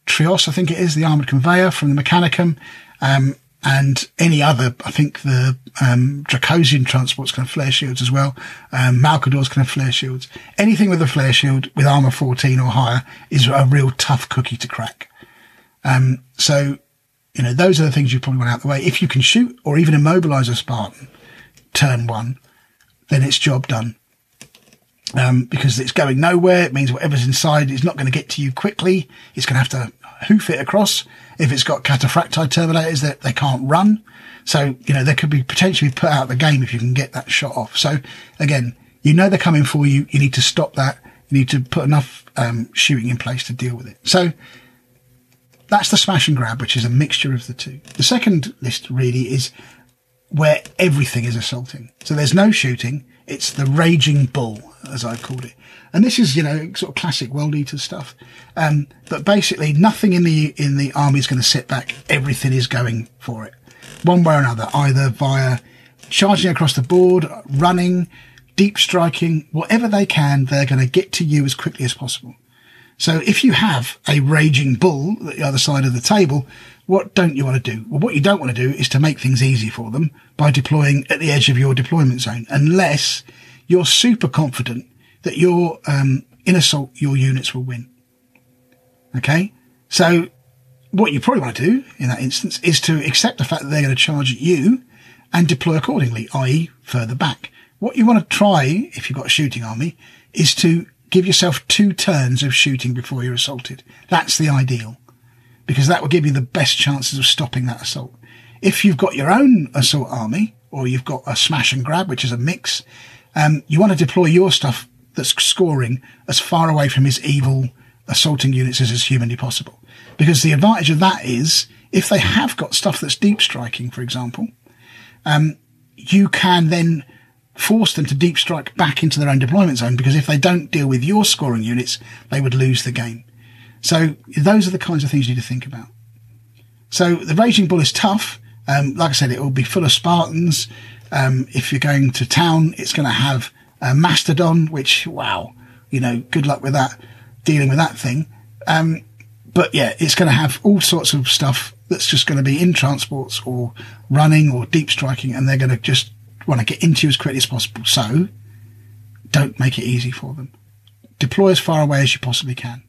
[0.06, 2.58] Triaros, I think it is, the armored conveyor from the Mechanicum,
[3.02, 4.76] um, and any other.
[4.86, 8.36] I think the um, Dracosan transports can have flare shields as well.
[8.72, 10.28] Um, Malcadors can have flare shields.
[10.58, 14.58] Anything with a flare shield with armor 14 or higher is a real tough cookie
[14.58, 15.10] to crack.
[15.84, 16.78] Um, so
[17.36, 18.82] you know, those are the things you probably want out the way.
[18.82, 21.10] If you can shoot or even immobilize a Spartan
[21.74, 22.40] turn one,
[23.10, 23.96] then it's job done.
[25.14, 26.64] Um, because it's going nowhere.
[26.64, 29.08] It means whatever's inside is not going to get to you quickly.
[29.36, 29.94] It's going to have to
[30.28, 31.06] hoof it across.
[31.38, 34.04] If it's got cataphractii terminators that they can't run.
[34.46, 36.94] So, you know, they could be potentially put out of the game if you can
[36.94, 37.78] get that shot off.
[37.78, 37.98] So
[38.40, 40.08] again, you know they're coming for you.
[40.10, 41.00] You need to stop that.
[41.30, 43.98] You need to put enough um, shooting in place to deal with it.
[44.04, 44.32] So
[45.68, 47.82] that's the smash and grab, which is a mixture of the two.
[47.96, 49.52] The second list really is
[50.30, 51.92] where everything is assaulting.
[52.04, 53.06] So there's no shooting.
[53.28, 54.60] It's the raging bull,
[54.92, 55.54] as I've called it.
[55.94, 58.16] And this is, you know, sort of classic world eater stuff.
[58.56, 61.96] Um, but basically nothing in the, in the army is going to sit back.
[62.10, 63.54] Everything is going for it.
[64.04, 65.60] One way or another, either via
[66.10, 68.10] charging across the board, running,
[68.56, 72.36] deep striking, whatever they can, they're going to get to you as quickly as possible.
[72.98, 76.48] So if you have a raging bull at the other side of the table,
[76.86, 77.86] what don't you want to do?
[77.90, 80.52] Well, what you don't want to do is to make things easy for them by
[80.52, 83.24] deploying at the edge of your deployment zone, unless
[83.68, 84.86] you're super confident
[85.24, 87.90] that your um, in assault your units will win.
[89.18, 89.54] Okay,
[89.90, 90.28] so
[90.92, 93.70] what you probably want to do in that instance is to accept the fact that
[93.70, 94.84] they're going to charge at you
[95.34, 97.52] and deploy accordingly, i.e., further back.
[97.80, 99.98] What you want to try, if you've got a shooting army,
[100.34, 103.84] is to give yourself two turns of shooting before you're assaulted.
[104.10, 104.98] That's the ideal
[105.66, 108.14] because that will give you the best chances of stopping that assault.
[108.62, 112.24] If you've got your own assault army or you've got a smash and grab, which
[112.24, 112.84] is a mix,
[113.36, 117.70] um, you want to deploy your stuff that's scoring as far away from his evil
[118.08, 119.80] assaulting units as is humanly possible.
[120.18, 124.02] Because the advantage of that is if they have got stuff that's deep striking, for
[124.02, 124.48] example,
[125.26, 125.58] um,
[125.96, 127.04] you can then
[127.56, 130.72] force them to deep strike back into their own deployment zone because if they don't
[130.72, 133.24] deal with your scoring units, they would lose the game.
[133.82, 135.88] So those are the kinds of things you need to think about.
[136.90, 138.40] So the Raging Bull is tough.
[138.68, 140.68] Um, like I said, it will be full of Spartans.
[141.12, 145.54] Um, if you're going to town, it's going to have a Mastodon, which, wow,
[145.90, 147.00] you know, good luck with that,
[147.44, 148.28] dealing with that thing.
[148.66, 149.04] Um,
[149.54, 152.60] but yeah, it's going to have all sorts of stuff that's just going to be
[152.60, 153.74] in transports or
[154.10, 156.12] running or deep striking, and they're going to just
[156.48, 157.86] want to get into you as quickly as possible.
[157.86, 158.28] So
[159.32, 160.52] don't make it easy for them.
[161.20, 162.84] Deploy as far away as you possibly can.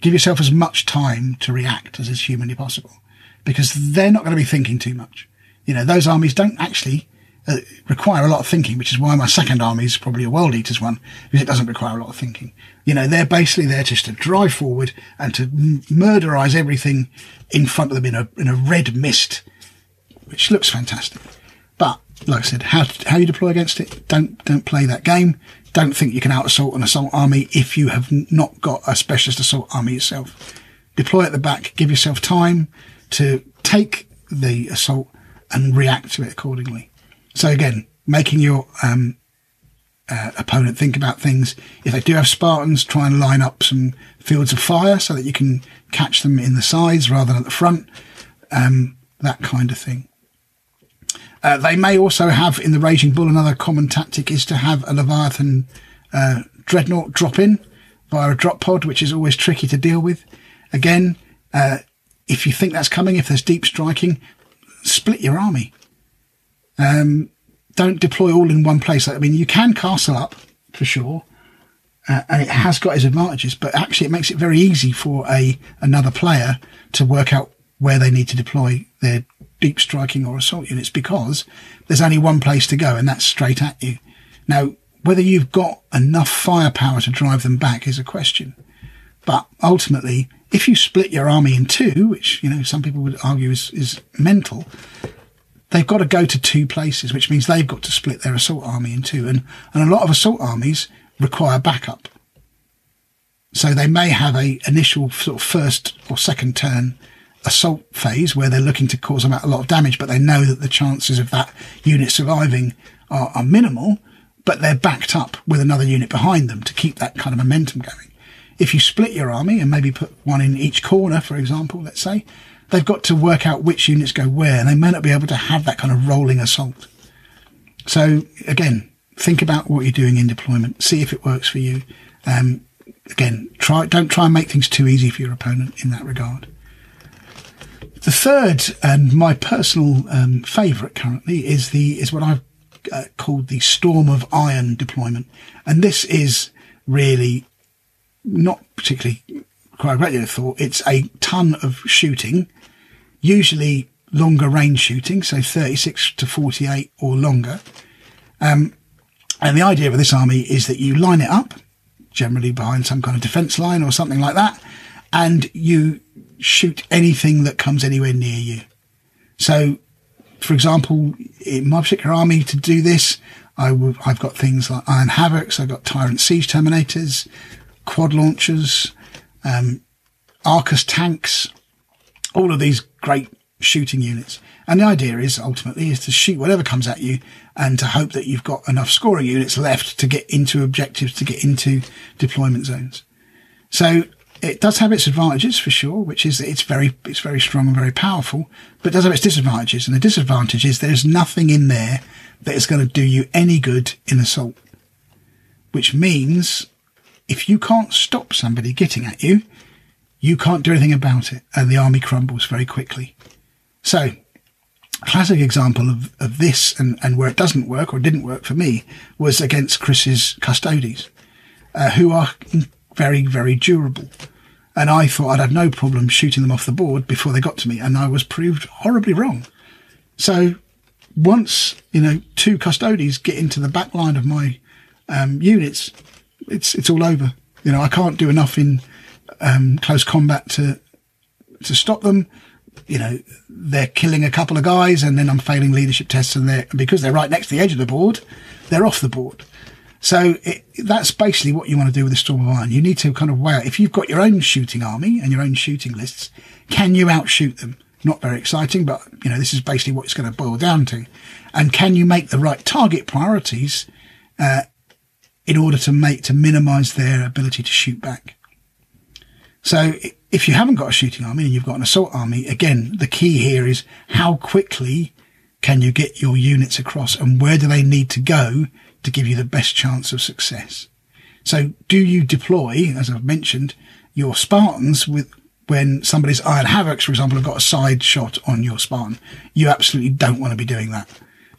[0.00, 2.92] Give yourself as much time to react as is humanly possible
[3.44, 5.28] because they're not going to be thinking too much.
[5.64, 7.08] You know, those armies don't actually
[7.48, 7.56] uh,
[7.88, 10.54] require a lot of thinking, which is why my second army is probably a world
[10.54, 12.52] eaters one because it doesn't require a lot of thinking.
[12.84, 17.08] You know, they're basically there just to drive forward and to m- murderize everything
[17.50, 19.42] in front of them in a, in a red mist,
[20.26, 21.22] which looks fantastic.
[22.26, 24.06] Like I said, how how you deploy against it.
[24.08, 25.38] Don't don't play that game.
[25.72, 28.96] Don't think you can out assault an assault army if you have not got a
[28.96, 30.60] specialist assault army yourself.
[30.96, 31.74] Deploy at the back.
[31.76, 32.68] Give yourself time
[33.10, 35.08] to take the assault
[35.50, 36.90] and react to it accordingly.
[37.34, 39.16] So again, making your um,
[40.08, 41.54] uh, opponent think about things.
[41.84, 45.24] If they do have Spartans, try and line up some fields of fire so that
[45.24, 47.88] you can catch them in the sides rather than at the front.
[48.50, 50.08] Um, that kind of thing.
[51.42, 54.84] Uh, they may also have in the Raging Bull another common tactic is to have
[54.88, 55.66] a Leviathan
[56.12, 57.58] uh, dreadnought drop in
[58.10, 60.24] via a drop pod, which is always tricky to deal with.
[60.72, 61.16] Again,
[61.52, 61.78] uh,
[62.26, 64.20] if you think that's coming, if there's deep striking,
[64.82, 65.72] split your army.
[66.78, 67.30] Um,
[67.74, 69.08] don't deploy all in one place.
[69.08, 70.34] I mean, you can castle up
[70.72, 71.24] for sure,
[72.08, 75.26] uh, and it has got its advantages, but actually it makes it very easy for
[75.28, 76.58] a another player
[76.92, 79.24] to work out where they need to deploy their
[79.60, 81.44] deep striking or assault units because
[81.86, 83.98] there's only one place to go and that's straight at you.
[84.46, 88.54] Now, whether you've got enough firepower to drive them back is a question.
[89.24, 93.18] But ultimately, if you split your army in two, which, you know, some people would
[93.22, 94.64] argue is, is mental,
[95.70, 98.64] they've got to go to two places, which means they've got to split their assault
[98.64, 99.28] army in two.
[99.28, 99.44] And,
[99.74, 100.88] and a lot of assault armies
[101.20, 102.08] require backup.
[103.52, 106.98] So they may have a initial sort of first or second turn
[107.44, 110.60] assault phase where they're looking to cause a lot of damage, but they know that
[110.60, 111.52] the chances of that
[111.84, 112.74] unit surviving
[113.10, 113.98] are, are minimal,
[114.44, 117.80] but they're backed up with another unit behind them to keep that kind of momentum
[117.80, 118.12] going.
[118.58, 122.00] If you split your army and maybe put one in each corner, for example, let's
[122.00, 122.24] say,
[122.70, 125.26] they've got to work out which units go where and they may not be able
[125.28, 126.88] to have that kind of rolling assault.
[127.86, 131.82] So again, think about what you're doing in deployment, see if it works for you.
[132.26, 132.66] Um,
[133.10, 136.48] again, try, don't try and make things too easy for your opponent in that regard.
[138.02, 142.42] The third and my personal um, favourite currently is the is what I've
[142.92, 145.26] uh, called the Storm of Iron deployment,
[145.66, 146.50] and this is
[146.86, 147.44] really
[148.24, 149.22] not particularly
[149.78, 150.60] quite thought.
[150.60, 152.48] It's a ton of shooting,
[153.20, 157.60] usually longer range shooting, so 36 to 48 or longer.
[158.40, 158.74] Um,
[159.40, 161.54] and the idea of this army is that you line it up,
[162.10, 164.60] generally behind some kind of defence line or something like that,
[165.12, 166.00] and you
[166.38, 168.60] shoot anything that comes anywhere near you.
[169.38, 169.78] So,
[170.40, 173.18] for example, in my particular army to do this,
[173.56, 177.26] i w- I've got things like Iron Havocs, I've got Tyrant Siege Terminators,
[177.84, 178.94] quad launchers,
[179.44, 179.82] um,
[180.44, 181.48] Arcus tanks,
[182.34, 183.28] all of these great
[183.60, 184.40] shooting units.
[184.66, 187.18] And the idea is ultimately is to shoot whatever comes at you
[187.56, 191.24] and to hope that you've got enough scoring units left to get into objectives, to
[191.24, 191.80] get into
[192.18, 193.04] deployment zones.
[193.70, 194.04] So
[194.42, 197.66] it does have its advantages for sure, which is that it's very, it's very strong
[197.68, 198.50] and very powerful,
[198.82, 199.86] but it does have its disadvantages.
[199.86, 202.00] And the disadvantage is there's nothing in there
[202.42, 204.54] that is going to do you any good in assault,
[205.72, 206.66] which means
[207.28, 209.42] if you can't stop somebody getting at you,
[210.20, 213.16] you can't do anything about it and the army crumbles very quickly.
[213.82, 214.10] So
[215.02, 218.54] classic example of, of this and, and where it doesn't work or didn't work for
[218.54, 218.84] me
[219.16, 221.08] was against Chris's Custodes,
[221.74, 222.30] uh, who are
[222.98, 224.10] very, very durable.
[224.76, 227.56] And I thought I'd have no problem shooting them off the board before they got
[227.58, 227.78] to me.
[227.78, 229.46] And I was proved horribly wrong.
[230.16, 230.56] So
[231.16, 234.58] once, you know, two Custodes get into the back line of my
[235.08, 235.92] um, units,
[236.48, 237.32] it's, it's all over.
[237.62, 238.80] You know, I can't do enough in
[239.40, 240.80] um, close combat to,
[241.64, 242.26] to stop them
[242.86, 246.48] you know, they're killing a couple of guys and then I'm failing leadership tests and
[246.48, 248.20] they're, because they're right next to the edge of the board,
[248.70, 249.44] they're off the board.
[250.00, 252.70] So it, that's basically what you want to do with a Storm of Iron.
[252.70, 255.32] You need to kind of weigh out, if you've got your own shooting army and
[255.32, 256.30] your own shooting lists,
[256.70, 257.76] can you outshoot them?
[258.04, 260.86] Not very exciting, but you know, this is basically what it's going to boil down
[260.86, 261.04] to.
[261.52, 263.86] And can you make the right target priorities,
[264.38, 264.62] uh,
[265.46, 268.36] in order to make, to minimize their ability to shoot back?
[269.62, 269.94] So
[270.30, 273.06] if you haven't got a shooting army and you've got an assault army, again, the
[273.06, 275.14] key here is how quickly
[275.60, 278.66] can you get your units across and where do they need to go
[279.08, 280.88] to give you the best chance of success?
[281.44, 283.74] So do you deploy, as I've mentioned,
[284.14, 285.32] your Spartans with
[285.66, 289.18] when somebody's Iron Havocs, for example, have got a side shot on your Spartan?
[289.54, 291.08] You absolutely don't want to be doing that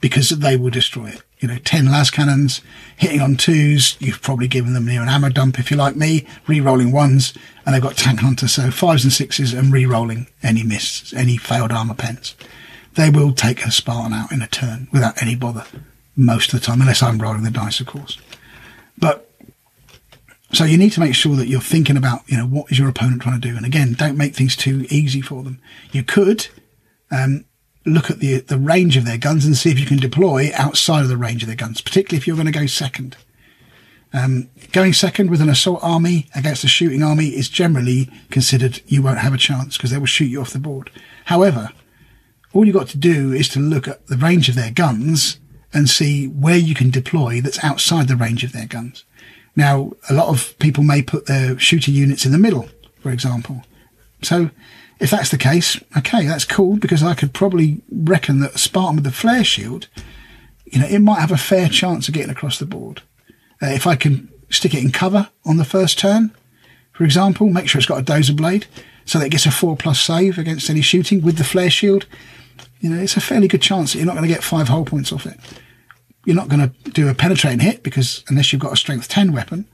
[0.01, 1.23] because they will destroy it.
[1.39, 2.61] You know, 10 las cannons
[2.97, 3.97] hitting on twos.
[3.99, 7.33] You've probably given them near an ammo dump if you like me, re-rolling ones,
[7.65, 8.47] and they've got tank hunter.
[8.47, 12.35] So fives and sixes and re-rolling any misses, any failed armor pens.
[12.95, 15.65] They will take a Spartan out in a turn without any bother
[16.19, 18.17] most of the time, unless I'm rolling the dice, of course.
[18.97, 19.29] But
[20.51, 22.89] so you need to make sure that you're thinking about, you know, what is your
[22.89, 23.55] opponent trying to do?
[23.55, 25.61] And again, don't make things too easy for them.
[25.91, 26.47] You could,
[27.11, 27.45] um,
[27.85, 31.01] look at the, the range of their guns and see if you can deploy outside
[31.01, 33.15] of the range of their guns, particularly if you're going to go second.
[34.11, 39.03] Um, going second with an assault army against a shooting army is generally considered you
[39.03, 40.89] won't have a chance because they will shoot you off the board.
[41.25, 41.69] However,
[42.51, 45.39] all you've got to do is to look at the range of their guns
[45.73, 49.03] and see where you can deploy that's outside the range of their guns.
[49.55, 52.69] Now, a lot of people may put their shooter units in the middle,
[53.01, 53.63] for example.
[54.21, 54.49] So
[54.99, 58.95] if that's the case, okay, that's cool because I could probably reckon that a Spartan
[58.95, 59.87] with the flare shield,
[60.65, 63.01] you know, it might have a fair chance of getting across the board.
[63.61, 66.31] Uh, if I can stick it in cover on the first turn,
[66.93, 68.65] for example, make sure it's got a dozer blade
[69.05, 72.05] so that it gets a four plus save against any shooting with the flare shield.
[72.79, 74.85] You know, it's a fairly good chance that you're not going to get five hull
[74.85, 75.39] points off it.
[76.25, 79.31] You're not going to do a penetrating hit because unless you've got a strength 10
[79.31, 79.67] weapon,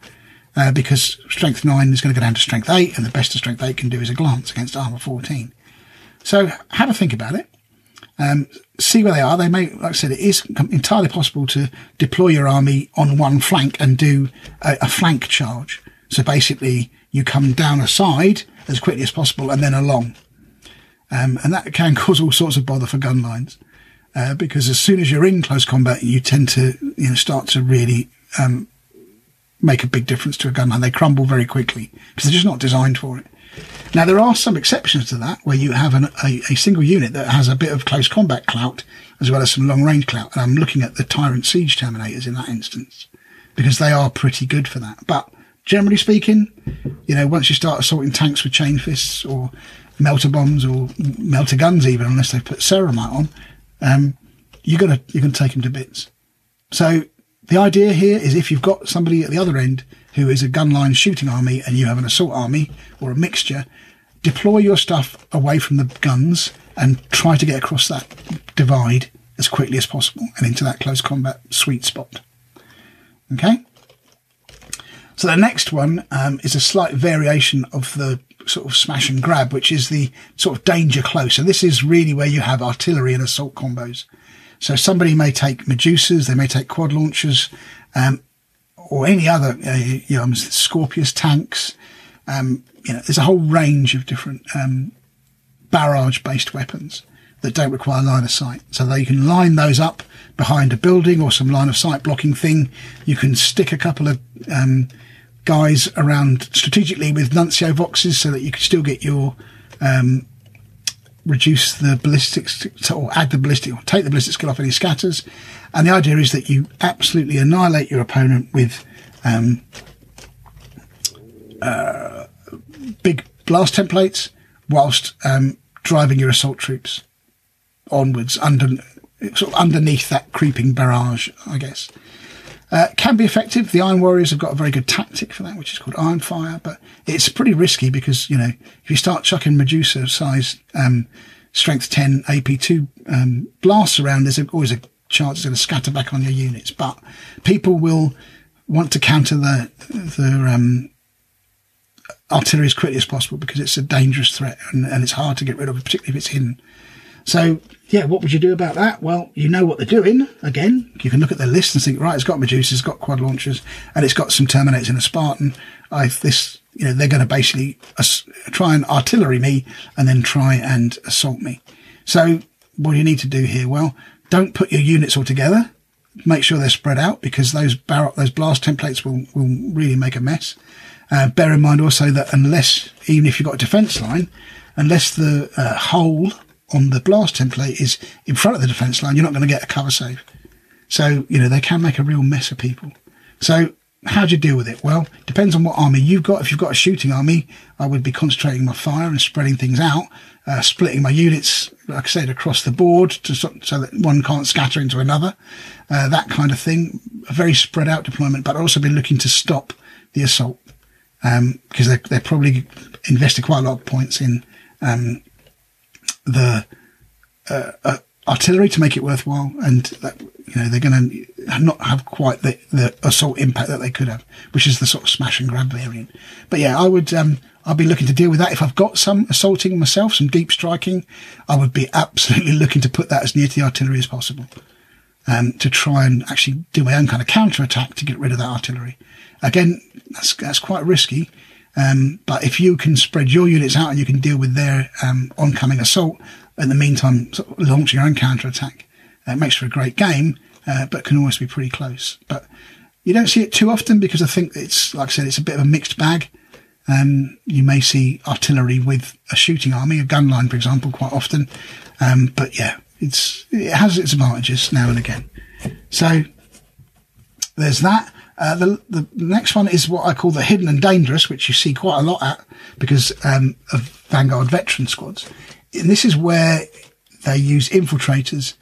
[0.56, 3.36] uh, because strength 9 is going to go down to strength 8, and the best
[3.36, 5.54] of strength 8 can do is a glance against armor 14.
[6.24, 7.48] So have a think about it.
[8.18, 8.48] Um,
[8.80, 9.38] see where they are.
[9.38, 13.40] They may, like I said, it is entirely possible to deploy your army on one
[13.40, 14.30] flank and do
[14.62, 15.84] a, a flank charge.
[16.10, 20.16] So basically, you come down a side as quickly as possible and then along.
[21.12, 23.58] Um, and that can cause all sorts of bother for gun lines.
[24.16, 27.48] Uh, because as soon as you're in close combat, you tend to, you know, start
[27.50, 28.08] to really,
[28.40, 28.68] um,
[29.62, 30.82] make a big difference to a gun line.
[30.82, 33.26] They crumble very quickly because they're just not designed for it.
[33.94, 37.14] Now, there are some exceptions to that where you have an, a, a, single unit
[37.14, 38.84] that has a bit of close combat clout
[39.22, 40.34] as well as some long range clout.
[40.34, 43.08] And I'm looking at the Tyrant Siege Terminators in that instance
[43.56, 45.08] because they are pretty good for that.
[45.08, 45.30] But
[45.64, 46.52] generally speaking,
[47.06, 49.52] you know, once you start assaulting tanks with chain fists or
[50.00, 53.30] melta bombs or melta guns, even unless they put ceramite on,
[53.82, 54.18] um,
[54.64, 56.12] you're gonna you're gonna take them to bits.
[56.72, 57.04] So
[57.44, 59.84] the idea here is if you've got somebody at the other end
[60.16, 63.66] who is a gunline shooting army and you have an assault army or a mixture,
[64.24, 68.08] deploy your stuff away from the guns and try to get across that
[68.56, 72.22] divide as quickly as possible and into that close combat sweet spot.
[73.34, 73.64] Okay?
[75.16, 79.22] So the next one um, is a slight variation of the sort of smash and
[79.22, 81.38] grab, which is the sort of danger close.
[81.38, 84.06] And this is really where you have artillery and assault combos.
[84.60, 87.50] So somebody may take Medusas, they may take quad launchers,
[87.94, 88.22] um,
[88.76, 91.76] or any other, uh, you know, Scorpius tanks.
[92.28, 94.92] Um, you know, there's a whole range of different um,
[95.72, 97.04] barrage-based weapons
[97.42, 98.62] that don't require line of sight.
[98.72, 100.04] So they can line those up
[100.38, 102.70] behind a building or some line of sight blocking thing.
[103.06, 104.20] You can stick a couple of
[104.52, 104.88] um,
[105.46, 109.36] guys around strategically with Nuncio voxes so that you can still get your
[109.80, 110.28] um,
[111.26, 115.24] reduce the ballistics or add the ballistic or take the ballistic skill off any scatters.
[115.74, 118.86] And the idea is that you absolutely annihilate your opponent with
[119.24, 119.64] um,
[121.62, 122.28] uh,
[123.02, 124.30] big blast templates
[124.70, 127.04] whilst um, driving your assault troops
[127.92, 128.68] onwards under
[129.36, 131.90] sort of underneath that creeping barrage, I guess.
[132.72, 133.72] Uh, can be effective.
[133.72, 136.20] The Iron Warriors have got a very good tactic for that, which is called Iron
[136.20, 138.52] Fire, but it's pretty risky because, you know,
[138.84, 141.08] if you start chucking Medusa size, um,
[141.52, 146.14] strength 10 AP2, um, blasts around, there's always a chance it's going to scatter back
[146.14, 146.98] on your units, but
[147.44, 148.14] people will
[148.68, 150.90] want to counter the, the, um,
[152.32, 155.46] artillery as quickly as possible because it's a dangerous threat and, and it's hard to
[155.46, 156.60] get rid of, particularly if it's hidden.
[157.26, 157.60] So
[157.90, 159.02] yeah, what would you do about that?
[159.04, 160.28] Well, you know what they're doing.
[160.42, 163.00] Again, you can look at the list and think, right, it's got Medusa, it's got
[163.00, 163.62] quad launchers,
[163.94, 165.56] and it's got some Terminators and a Spartan.
[165.92, 167.78] I this, you know, they're going to basically
[168.52, 169.66] try and artillery me
[169.98, 171.62] and then try and assault me.
[172.06, 172.40] So
[172.78, 173.68] what do you need to do here?
[173.68, 173.96] Well,
[174.30, 175.72] don't put your units all together.
[176.26, 180.16] Make sure they're spread out because those barrel, those blast templates will, will really make
[180.16, 180.56] a mess.
[181.12, 184.28] Uh, bear in mind also that unless, even if you've got a defense line,
[184.76, 186.32] unless the uh, hole
[186.74, 189.54] on the blast template is in front of the defence line, you're not going to
[189.54, 190.24] get a cover save.
[190.88, 192.92] So, you know, they can make a real mess of people.
[193.40, 193.74] So
[194.06, 194.84] how do you deal with it?
[194.84, 196.42] Well, depends on what army you've got.
[196.42, 197.48] If you've got a shooting army,
[197.80, 200.06] I would be concentrating my fire and spreading things out,
[200.46, 204.46] uh, splitting my units, like I said, across the board to, so, that one can't
[204.46, 205.36] scatter into another,
[205.90, 207.00] uh, that kind of thing.
[207.30, 209.74] A very spread out deployment, but also been looking to stop
[210.14, 210.60] the assault
[211.24, 212.68] um, because they they probably
[213.10, 214.46] invested quite a lot of points in
[214.82, 215.24] um,
[216.26, 216.66] the
[217.50, 217.98] uh, uh,
[218.28, 222.42] artillery to make it worthwhile, and that, you know they're going to not have quite
[222.42, 225.50] the, the assault impact that they could have, which is the sort of smash and
[225.50, 226.12] grab variant.
[226.50, 228.98] But yeah, I would um, I'd be looking to deal with that if I've got
[228.98, 231.06] some assaulting myself, some deep striking.
[231.48, 234.46] I would be absolutely looking to put that as near to the artillery as possible.
[235.28, 238.32] Um, to try and actually do my own kind of counter attack to get rid
[238.32, 238.96] of that artillery.
[239.42, 241.32] Again, that's, that's quite risky
[241.76, 244.90] um, but if you can spread your units out and you can deal with their
[245.04, 246.18] um, oncoming assault,
[246.58, 248.86] in the meantime, sort of launch your own counter attack,
[249.28, 252.18] uh, it makes for a great game, uh, but can always be pretty close.
[252.28, 252.46] But
[253.04, 255.44] you don't see it too often because I think it's, like I said, it's a
[255.44, 256.30] bit of a mixed bag.
[256.88, 261.12] Um, you may see artillery with a shooting army, a gun line, for example, quite
[261.12, 261.50] often.
[262.00, 265.30] Um, but yeah, it's, it has its advantages now and again.
[265.90, 266.24] So
[267.58, 268.14] there's that.
[268.38, 271.54] Uh, the, the next one is what I call the hidden and dangerous, which you
[271.54, 272.46] see quite a lot at
[272.78, 275.30] because um, of Vanguard veteran squads.
[275.74, 276.64] And this is where
[277.26, 278.56] they use infiltrators,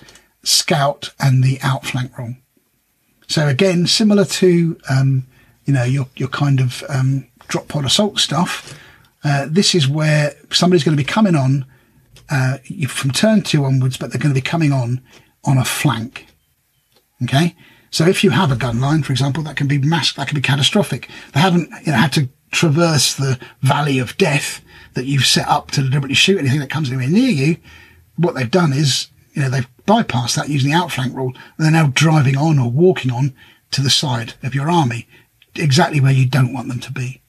[0.44, 2.36] scout, and the outflank role.
[3.28, 5.28] So again, similar to um,
[5.66, 8.80] you know your your kind of um, drop pod assault stuff.
[9.24, 11.66] Uh, this is where somebody's going to be coming on
[12.30, 12.58] uh,
[12.88, 15.02] from turn two onwards, but they're going to be coming on
[15.46, 16.28] on a flank.
[17.24, 17.56] Okay,
[17.94, 20.34] so if you have a gun line, for example, that can be mass, that can
[20.34, 21.08] be catastrophic.
[21.34, 24.62] They haven't you know, had to traverse the valley of death
[24.96, 27.58] that you've set up to deliberately shoot anything that comes anywhere near you.
[28.16, 31.34] What they've done is you know, they've bypassed that using the outflank rule.
[31.36, 33.36] And they're now driving on or walking on
[33.70, 35.08] to the side of your army,
[35.54, 37.22] exactly where you don't want them to be.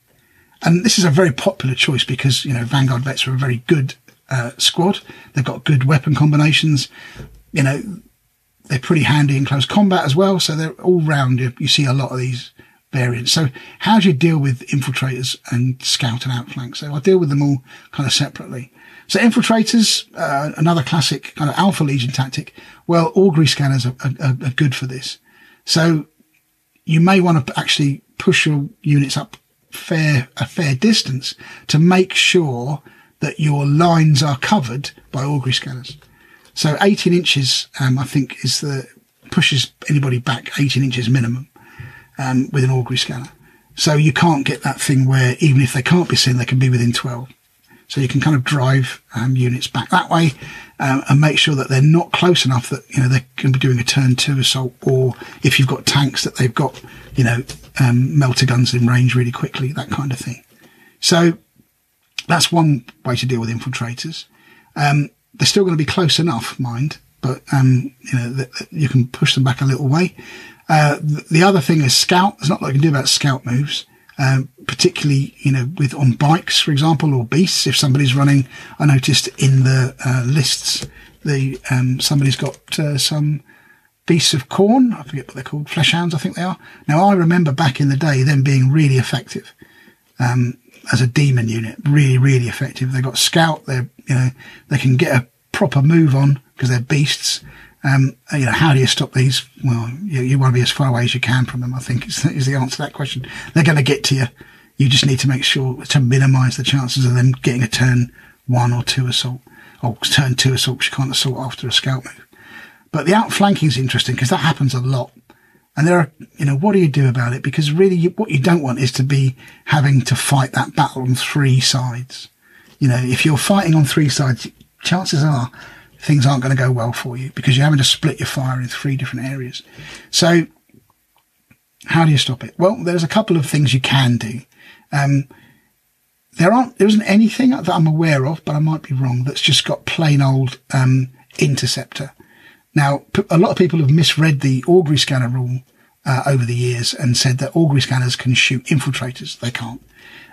[0.63, 3.59] And this is a very popular choice because, you know, Vanguard vets are a very
[3.67, 3.97] good
[4.31, 5.01] uh, squad.
[5.35, 6.89] They've got good weapon combinations.
[7.53, 7.83] You know,
[8.65, 10.41] they're pretty handy in close combat as well.
[10.41, 11.41] So they're all round.
[11.41, 12.53] You, you see a lot of these
[12.93, 13.33] variants.
[13.33, 13.49] So
[13.81, 16.77] how do you deal with infiltrators and scout and outflank?
[16.77, 17.59] So I deal with them all
[17.91, 18.73] kind of separately.
[19.07, 22.55] So infiltrators, uh, another classic kind of alpha legion tactic.
[22.87, 25.19] Well, augury scanners are, are, are good for this.
[25.65, 26.07] So
[26.85, 29.37] you may want to actually push your units up
[29.71, 31.35] fair, a fair distance
[31.67, 32.83] to make sure
[33.21, 35.97] that your lines are covered by augury scanners.
[36.55, 38.87] So 18 inches, um, I think is the,
[39.31, 41.49] pushes anybody back 18 inches minimum,
[42.19, 43.31] um, with an augury scanner.
[43.77, 46.59] So you can't get that thing where even if they can't be seen, they can
[46.61, 47.29] be within 12.
[47.89, 50.33] So you can kind of drive um, units back that way
[50.79, 53.59] um, and make sure that they're not close enough that you know they can be
[53.59, 56.81] doing a turn two assault, or if you've got tanks that they've got
[57.15, 57.37] you know
[57.81, 60.43] um, melta guns in range really quickly, that kind of thing.
[61.01, 61.39] So
[62.27, 64.25] that's one way to deal with infiltrators.
[65.35, 69.35] They're still going to be close enough, mind, but um, you know you can push
[69.35, 70.15] them back a little way.
[70.69, 72.39] Uh, th- the other thing is scout.
[72.39, 73.87] There's not a lot you can do about scout moves.
[74.17, 77.67] Um, particularly, you know, with on bikes, for example, or beasts.
[77.67, 78.47] If somebody's running,
[78.79, 80.87] I noticed in the uh, lists,
[81.25, 83.43] the um, somebody's got uh, some
[84.07, 84.93] beasts of Khorne.
[84.93, 86.59] I forget what they're called, flesh hounds, I think they are.
[86.87, 89.53] Now, I remember back in the day them being really effective
[90.19, 90.59] um,
[90.93, 92.93] as a demon unit, really, really effective.
[92.93, 93.67] They got scout.
[93.67, 94.29] They're, you know,
[94.69, 97.43] they can get a proper move on because they're beasts.
[97.83, 99.47] Um, you know, how do you stop these?
[99.63, 101.75] Well, you, you, want to be as far away as you can from them.
[101.75, 103.27] I think is, is the answer to that question.
[103.53, 104.25] They're going to get to you.
[104.77, 108.13] You just need to make sure to minimise the chances of them getting a turn
[108.47, 109.41] one or two assault,
[109.83, 110.85] or turn two assault.
[110.85, 112.27] You can't assault after a scout move.
[112.91, 115.13] But the outflanking is interesting because that happens a lot.
[115.77, 117.43] And there are, you know, what do you do about it?
[117.43, 119.37] Because really, you, what you don't want is to be
[119.67, 122.29] having to fight that battle on three sides.
[122.85, 124.47] You know, if you're fighting on three sides,
[124.83, 125.51] chances are
[125.99, 128.61] things aren't going to go well for you because you're having to split your fire
[128.61, 129.63] in three different areas.
[130.11, 130.49] So
[131.87, 132.55] how do you stop it?
[132.59, 134.41] Well, there's a couple of things you can do.
[134.93, 135.29] Um,
[136.33, 139.41] there aren't, there isn't anything that I'm aware of, but I might be wrong, that's
[139.41, 141.09] just got plain old, um,
[141.39, 142.13] interceptor.
[142.75, 145.61] Now, a lot of people have misread the augury scanner rule,
[146.05, 149.39] uh, over the years and said that augury scanners can shoot infiltrators.
[149.39, 149.81] They can't.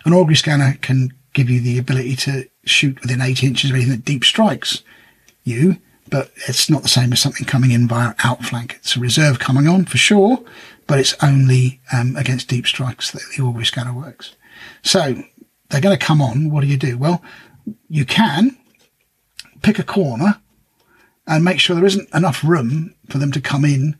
[0.03, 3.93] An augury scanner can give you the ability to shoot within eight inches of anything
[3.93, 4.83] that deep strikes
[5.43, 5.77] you,
[6.09, 8.75] but it's not the same as something coming in via outflank.
[8.79, 10.43] It's a reserve coming on for sure,
[10.87, 14.35] but it's only um, against deep strikes that the augury scanner works.
[14.83, 15.23] So
[15.69, 16.51] they're going to come on.
[16.51, 16.97] What do you do?
[16.97, 17.23] Well,
[17.89, 18.57] you can
[19.61, 20.41] pick a corner
[21.27, 23.95] and make sure there isn't enough room for them to come in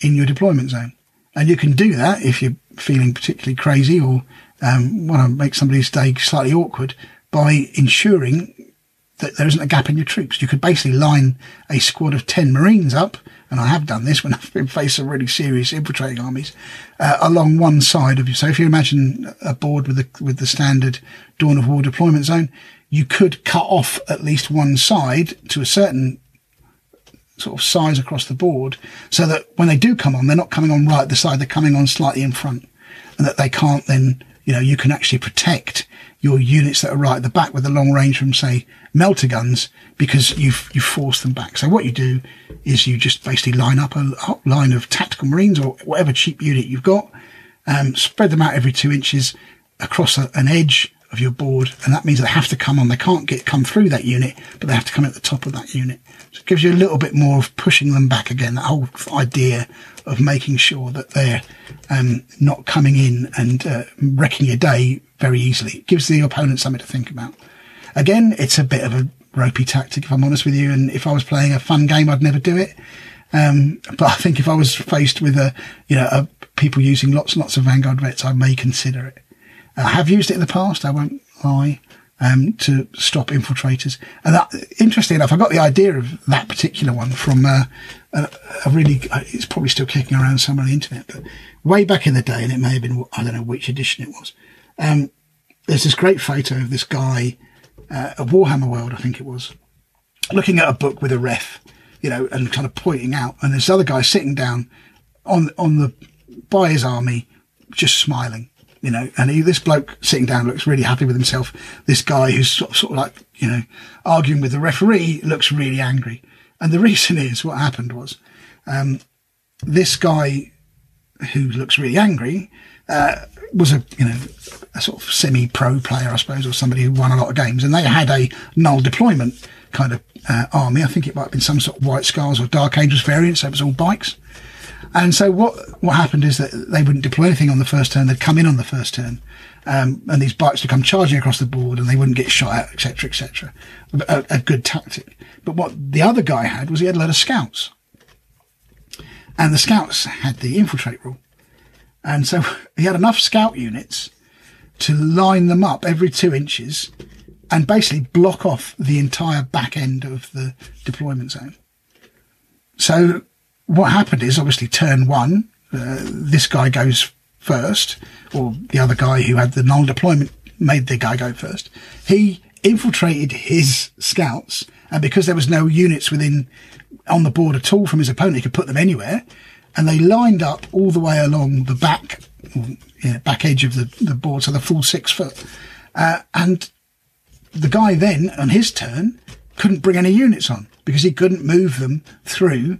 [0.00, 0.92] in your deployment zone.
[1.34, 4.24] And you can do that if you're feeling particularly crazy or
[4.62, 6.94] um, want to make somebody's day slightly awkward
[7.30, 8.72] by ensuring
[9.18, 10.40] that there isn't a gap in your troops.
[10.40, 11.38] You could basically line
[11.70, 13.16] a squad of 10 Marines up,
[13.50, 16.54] and I have done this when I've been faced some really serious infiltrating armies,
[16.98, 18.34] uh, along one side of you.
[18.34, 21.00] So if you imagine a board with the, with the standard
[21.38, 22.50] Dawn of War deployment zone,
[22.90, 26.20] you could cut off at least one side to a certain
[27.38, 28.76] sort of size across the board
[29.10, 31.40] so that when they do come on, they're not coming on right at the side,
[31.40, 32.68] they're coming on slightly in front
[33.18, 35.86] and that they can't then, you know, you can actually protect
[36.20, 39.28] your units that are right at the back with the long range from say melta
[39.28, 41.58] guns because you've you force them back.
[41.58, 42.20] So what you do
[42.64, 44.12] is you just basically line up a
[44.44, 47.10] line of tactical marines or whatever cheap unit you've got,
[47.66, 49.34] um, spread them out every two inches
[49.80, 52.88] across a, an edge of your board, and that means they have to come on.
[52.88, 55.44] They can't get come through that unit, but they have to come at the top
[55.46, 56.00] of that unit.
[56.32, 58.54] So it gives you a little bit more of pushing them back again.
[58.54, 59.68] That whole idea
[60.06, 61.42] of making sure that they're
[61.90, 65.72] um, not coming in and uh, wrecking your day very easily.
[65.78, 67.34] It gives the opponent something to think about.
[67.94, 70.72] Again, it's a bit of a ropey tactic, if I'm honest with you.
[70.72, 72.74] And if I was playing a fun game, I'd never do it.
[73.34, 75.54] Um, but I think if I was faced with a,
[75.88, 79.18] you know, a, people using lots and lots of Vanguard vets, I may consider it.
[79.76, 80.84] I have used it in the past.
[80.84, 81.80] I won't lie.
[82.20, 83.98] Um, to stop infiltrators.
[84.24, 87.64] And that, interesting enough, I got the idea of that particular one from uh,
[88.12, 88.30] a,
[88.64, 91.24] a, really, it's probably still kicking around somewhere on the internet, but
[91.64, 94.04] way back in the day, and it may have been, I don't know which edition
[94.04, 94.34] it was.
[94.78, 95.10] Um,
[95.66, 97.38] there's this great photo of this guy
[97.90, 99.54] uh, Warhammer World, I think it was,
[100.32, 101.60] looking at a book with a ref,
[102.00, 104.70] you know, and kind of pointing out, and this other guy sitting down
[105.24, 105.92] on on the
[106.48, 107.28] by his army,
[107.70, 108.50] just smiling,
[108.82, 111.54] you know, and he, this bloke sitting down looks really happy with himself.
[111.86, 113.62] This guy who's sort of, sort of like, you know,
[114.04, 116.22] arguing with the referee looks really angry.
[116.60, 118.18] And the reason is what happened was
[118.66, 119.00] um,
[119.62, 120.52] this guy
[121.32, 122.50] who looks really angry
[122.88, 124.16] uh, was a you know
[124.74, 127.64] a sort of semi-pro player, I suppose, or somebody who won a lot of games,
[127.64, 129.34] and they had a null deployment
[129.72, 130.82] kind of uh, army.
[130.82, 133.38] I think it might have been some sort of White Scars or Dark Angels variant,
[133.38, 134.16] so it was all bikes.
[134.94, 138.06] And so what what happened is that they wouldn't deploy anything on the first turn;
[138.06, 139.22] they'd come in on the first turn,
[139.66, 142.54] um, and these bikes would come charging across the board, and they wouldn't get shot
[142.54, 143.54] at, etc., etc.
[144.08, 145.16] A, a good tactic.
[145.44, 147.70] But what the other guy had was he had a lot of scouts,
[149.38, 151.18] and the scouts had the infiltrate rule,
[152.04, 152.42] and so
[152.76, 154.10] he had enough scout units
[154.80, 156.90] to line them up every two inches
[157.50, 161.54] and basically block off the entire back end of the deployment zone.
[162.78, 163.22] So
[163.66, 167.96] what happened is obviously turn one, uh, this guy goes first,
[168.34, 171.70] or the other guy who had the null deployment made the guy go first.
[172.06, 176.46] He infiltrated his scouts, and because there was no units within
[177.08, 179.24] on the board at all from his opponent, he could put them anywhere
[179.76, 182.20] and they lined up all the way along the back,
[183.02, 185.44] yeah, back edge of the, the board, so the full six foot.
[185.94, 186.70] Uh, and
[187.52, 189.18] the guy then, on his turn,
[189.56, 192.78] couldn't bring any units on because he couldn't move them through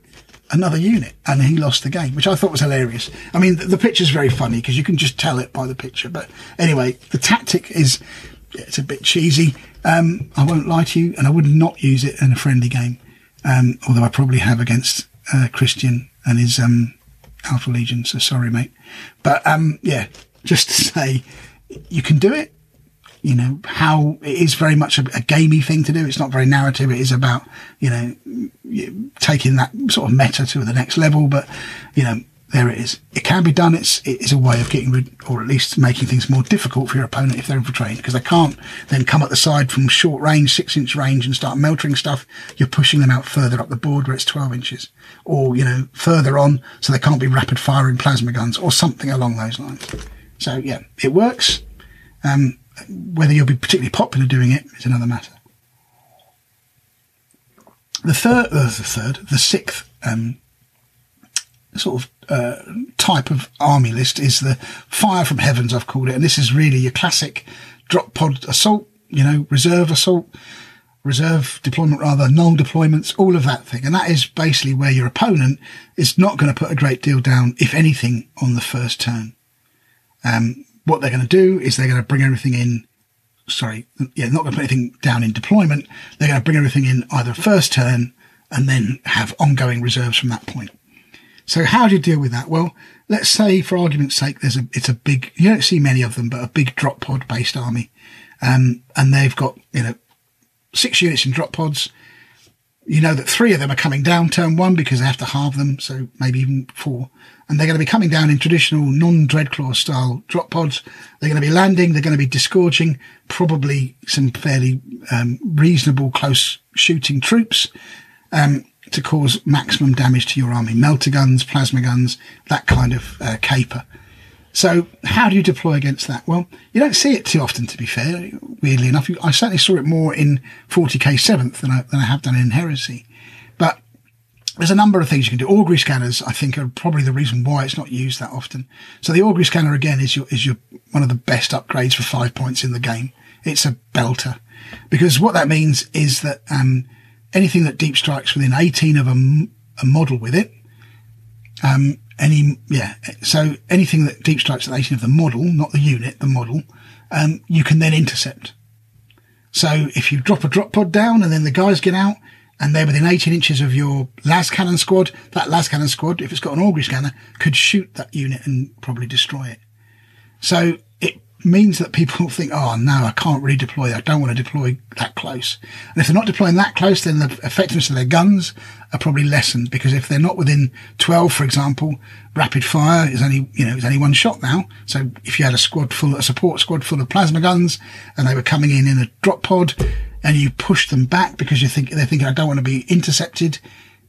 [0.53, 3.11] another unit and he lost the game, which I thought was hilarious.
[3.33, 5.75] I mean, the, the picture's very funny because you can just tell it by the
[5.75, 6.09] picture.
[6.09, 8.01] But anyway, the tactic is,
[8.53, 9.55] it's a bit cheesy.
[9.85, 12.69] Um, I won't lie to you and I would not use it in a friendly
[12.69, 12.99] game.
[13.45, 16.95] Um, although I probably have against uh, Christian and his um,
[17.45, 18.05] Alpha Legion.
[18.05, 18.73] So sorry, mate.
[19.23, 20.07] But um, yeah,
[20.45, 21.25] just to say,
[21.89, 22.53] you can do it.
[23.23, 26.05] You know how it is very much a, a gamey thing to do.
[26.05, 26.91] It's not very narrative.
[26.91, 27.43] It is about
[27.79, 28.51] you know
[29.21, 31.29] taking that sort of meta to the next level.
[31.29, 31.49] But
[31.95, 32.21] you know
[32.53, 33.01] there it is.
[33.13, 33.75] It can be done.
[33.75, 36.91] It's it is a way of getting rid, or at least making things more difficult
[36.91, 38.57] for your opponent if they're infiltrating, because they can't
[38.89, 42.27] then come at the side from short range, six inch range, and start melting stuff.
[42.59, 44.91] You're pushing them out further up the board where it's twelve inches,
[45.25, 49.11] or you know further on, so they can't be rapid firing plasma guns or something
[49.11, 49.87] along those lines.
[50.39, 51.63] So yeah, it works.
[52.23, 52.59] Um,
[52.89, 55.33] whether you'll be particularly popular doing it is another matter.
[58.05, 60.39] The third, uh, the third, the sixth um,
[61.77, 62.63] sort of uh,
[62.99, 64.57] type of army list is the
[64.89, 66.15] fire from heavens, I've called it.
[66.15, 67.45] And this is really your classic
[67.89, 70.29] drop pod assault, you know, reserve assault,
[71.05, 73.85] reserve deployment rather, null deployments, all of that thing.
[73.85, 75.59] And that is basically where your opponent
[75.97, 79.35] is not going to put a great deal down, if anything, on the first turn.
[80.25, 82.87] Um, what they're going to do is they're going to bring everything in.
[83.49, 85.87] Sorry, yeah, not going to put anything down in deployment.
[86.19, 88.15] They're going to bring everything in either first turn
[88.51, 90.71] and then have ongoing reserves from that point.
[91.45, 92.49] So how do you deal with that?
[92.49, 92.75] Well,
[93.09, 96.15] let's say for argument's sake, there's a, it's a big, you don't see many of
[96.15, 97.91] them, but a big drop pod based army.
[98.41, 99.95] Um, and they've got, you know,
[100.75, 101.91] six units in drop pods.
[102.85, 105.25] You know that three of them are coming down turn one because they have to
[105.25, 105.79] halve them.
[105.79, 107.11] So maybe even four.
[107.49, 110.83] And they're going to be coming down in traditional non-Dreadclaw style drop pods.
[111.21, 111.93] They're going to be landing.
[111.93, 114.81] They're going to be disgorging probably some fairly,
[115.11, 117.69] um, reasonable close shooting troops.
[118.33, 120.73] Um, to cause maximum damage to your army.
[120.73, 122.19] Melta guns, plasma guns,
[122.49, 123.85] that kind of uh, caper.
[124.53, 126.27] So how do you deploy against that?
[126.27, 128.31] Well, you don't see it too often, to be fair.
[128.63, 132.23] Weirdly enough, I certainly saw it more in 40k 7th than I, than I have
[132.23, 133.07] done in Heresy.
[133.57, 133.79] But
[134.59, 135.49] there's a number of things you can do.
[135.49, 138.69] Augury scanners, I think, are probably the reason why it's not used that often.
[139.01, 140.57] So the Augury scanner again is your is your
[140.91, 143.13] one of the best upgrades for five points in the game.
[143.45, 144.39] It's a belter
[144.91, 146.87] because what that means is that um,
[147.33, 149.13] anything that deep strikes within 18 of a,
[149.83, 150.53] a model with it.
[151.63, 152.95] Um, any, yeah.
[153.23, 156.63] So anything that deep strikes at 18 of the model, not the unit, the model,
[157.11, 158.55] um, you can then intercept.
[159.51, 162.17] So if you drop a drop pod down and then the guys get out
[162.59, 166.31] and they're within 18 inches of your las cannon squad, that las cannon squad, if
[166.31, 169.59] it's got an augury scanner, could shoot that unit and probably destroy it.
[170.41, 170.79] So
[171.45, 173.93] means that people think, oh no, I can't really deploy.
[173.93, 175.59] I don't want to deploy that close.
[175.63, 178.55] And if they're not deploying that close, then the effectiveness of their guns
[178.93, 181.97] are probably lessened because if they're not within 12, for example,
[182.37, 184.65] rapid fire is only, you know, is only one shot now.
[184.87, 187.79] So if you had a squad full, a support squad full of plasma guns
[188.17, 189.75] and they were coming in in a drop pod
[190.23, 192.85] and you push them back because you think they're thinking, I don't want to be
[192.89, 193.59] intercepted.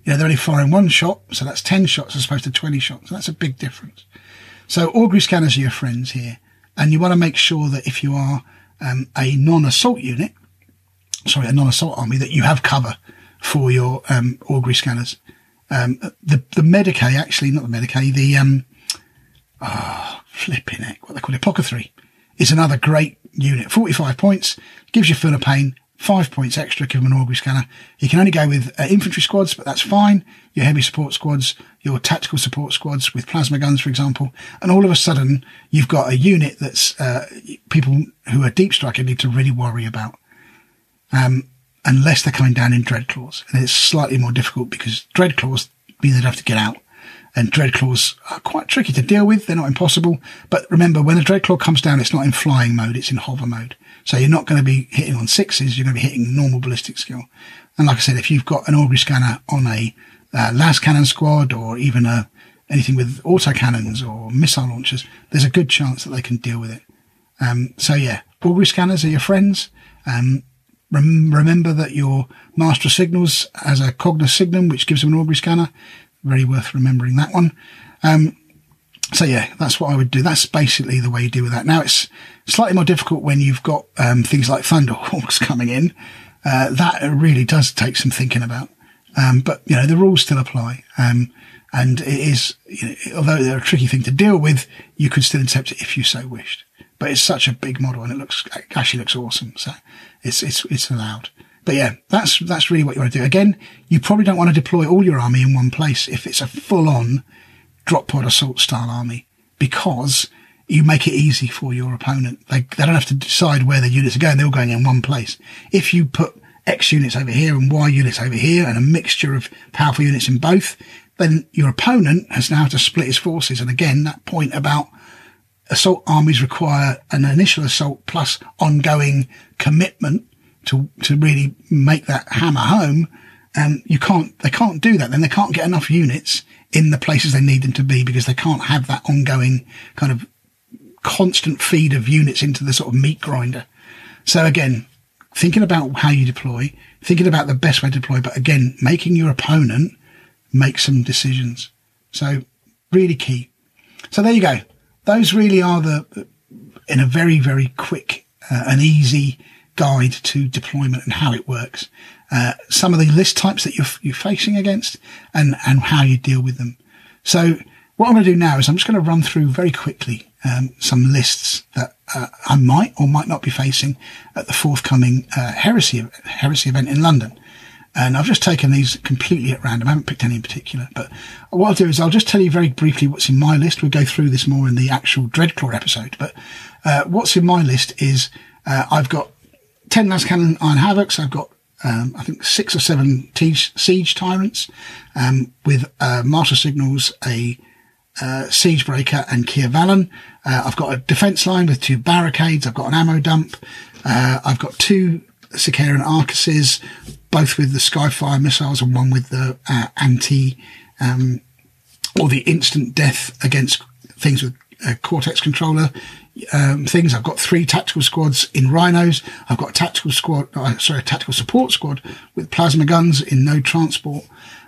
[0.04, 1.22] You know, they're only firing one shot.
[1.32, 3.10] So that's 10 shots as opposed to 20 shots.
[3.10, 4.06] And that's a big difference.
[4.68, 6.40] So augury scanners are your friends here.
[6.78, 8.44] And you want to make sure that if you are
[8.82, 10.34] um, a non-assault unit,
[11.26, 12.98] sorry, a non-assault army, that you have cover
[13.42, 15.18] for your um, augury scanners.
[15.70, 18.66] Um, the the Medicae, actually, not the Medicae, the um,
[19.62, 21.94] oh, flipping it, what they call it, Apothecary,
[22.38, 23.72] is another great unit.
[23.72, 24.60] 45 points,
[24.92, 27.66] gives you Feel No Pain, five points extra, give them an augury scanner.
[27.98, 30.26] You can only go with uh, infantry squads, but that's fine.
[30.54, 34.34] Your heavy support squads, your tactical support squads with plasma guns, for example.
[34.62, 37.26] And all of a sudden, you've got a unit that's uh,
[37.70, 40.20] people who are deep striking need to really worry about.
[41.14, 41.48] Um,
[41.86, 43.46] unless they're coming down in dread claws.
[43.52, 45.70] And it's slightly more difficult because dread claws
[46.02, 46.78] mean they'd have to get out.
[47.36, 49.46] And dread claws are quite tricky to deal with.
[49.46, 50.20] They're not impossible.
[50.50, 53.18] But remember, when a dread claw comes down, it's not in flying mode, it's in
[53.18, 53.76] hover mode.
[54.04, 56.60] So you're not going to be hitting on sixes, you're going to be hitting normal
[56.60, 57.24] ballistic skill.
[57.78, 59.96] And like I said, if you've got an augury scanner on a
[60.34, 62.30] uh, las cannon squad or even a,
[62.70, 66.60] anything with auto cannons or missile launchers, there's a good chance that they can deal
[66.60, 66.82] with it.
[67.40, 69.70] Um, so yeah, augury scanners are your friends.
[70.06, 70.44] Um,
[70.92, 75.36] rem- remember that your master signals has a Cognis signum, which gives them an augury
[75.36, 75.70] scanner.
[76.24, 77.56] Very worth remembering that one.
[78.02, 78.38] Um,
[79.14, 80.22] so yeah, that's what I would do.
[80.22, 81.66] That's basically the way you deal with that.
[81.66, 82.08] Now it's
[82.46, 85.94] slightly more difficult when you've got um, things like Thunderhawks coming in.
[86.46, 88.70] Uh, that really does take some thinking about.
[89.16, 91.32] Um, but you know the rules still apply, um,
[91.72, 95.24] and it is you know, although they're a tricky thing to deal with, you could
[95.24, 96.66] still intercept it if you so wished.
[96.98, 98.44] But it's such a big model, and it looks
[98.76, 99.54] actually looks awesome.
[99.56, 99.72] So
[100.24, 101.30] it's it's it's allowed.
[101.64, 103.26] But yeah, that's that's really what you want to do.
[103.26, 106.42] Again, you probably don't want to deploy all your army in one place if it's
[106.42, 107.24] a full on
[107.86, 109.28] drop pod assault style army
[109.60, 110.28] because
[110.68, 112.48] you make it easy for your opponent.
[112.48, 114.38] They, they don't have to decide where the units are going.
[114.38, 115.38] They're all going in one place.
[115.72, 119.36] If you put X units over here and Y units over here and a mixture
[119.36, 120.78] of powerful units in both,
[121.18, 123.60] then your opponent has now to split his forces.
[123.60, 124.88] And again, that point about
[125.70, 130.26] assault armies require an initial assault plus ongoing commitment
[130.66, 133.08] to, to really make that hammer home.
[133.56, 135.12] And you can't, they can't do that.
[135.12, 138.26] Then they can't get enough units in the places they need them to be because
[138.26, 140.26] they can't have that ongoing kind of
[141.04, 143.66] constant feed of units into the sort of meat grinder.
[144.26, 144.88] So again,
[145.36, 149.16] thinking about how you deploy, thinking about the best way to deploy, but again, making
[149.16, 149.94] your opponent
[150.52, 151.70] make some decisions.
[152.12, 152.44] So
[152.92, 153.50] really key.
[154.12, 154.60] So there you go.
[155.06, 156.28] Those really are the,
[156.88, 159.40] in a very, very quick uh, and easy
[159.76, 161.90] guide to deployment and how it works.
[162.32, 164.98] Uh, some of the list types that you're, you're facing against
[165.34, 166.78] and, and how you deal with them.
[167.24, 167.58] So
[167.96, 170.32] what I'm going to do now is I'm just going to run through very quickly
[170.44, 173.98] um, some lists that uh, I might or might not be facing
[174.36, 177.40] at the forthcoming uh, heresy heresy event in London.
[177.96, 179.88] And I've just taken these completely at random.
[179.88, 181.12] I haven't picked any in particular, but
[181.52, 183.84] what I'll do is I'll just tell you very briefly what's in my list.
[183.84, 186.34] We'll go through this more in the actual Dreadclaw episode, but
[186.84, 188.32] uh, what's in my list is
[188.66, 189.30] uh, I've got
[189.90, 191.20] 10 Lascannon Iron Havocs.
[191.20, 191.52] I've got
[191.84, 194.72] um, I think six or seven siege tyrants
[195.16, 197.60] um, with uh, master signals, a
[198.22, 200.10] uh, siege breaker, and Kyr Vhalen.
[200.46, 202.68] Uh, I've got a defense line with two barricades.
[202.68, 203.58] I've got an ammo dump.
[204.06, 206.82] Uh, I've got two Sicaran Arcuses,
[207.32, 210.58] both with the Skyfire missiles and one with the uh, anti
[211.00, 211.42] um,
[212.20, 213.82] or the instant death against
[214.18, 214.56] things with
[214.86, 215.90] a Cortex controller
[216.52, 217.14] um, things.
[217.14, 219.22] I've got three tactical squads in rhinos.
[219.50, 222.02] I've got a tactical squad, uh, sorry, a tactical support squad
[222.36, 224.26] with plasma guns in no transport.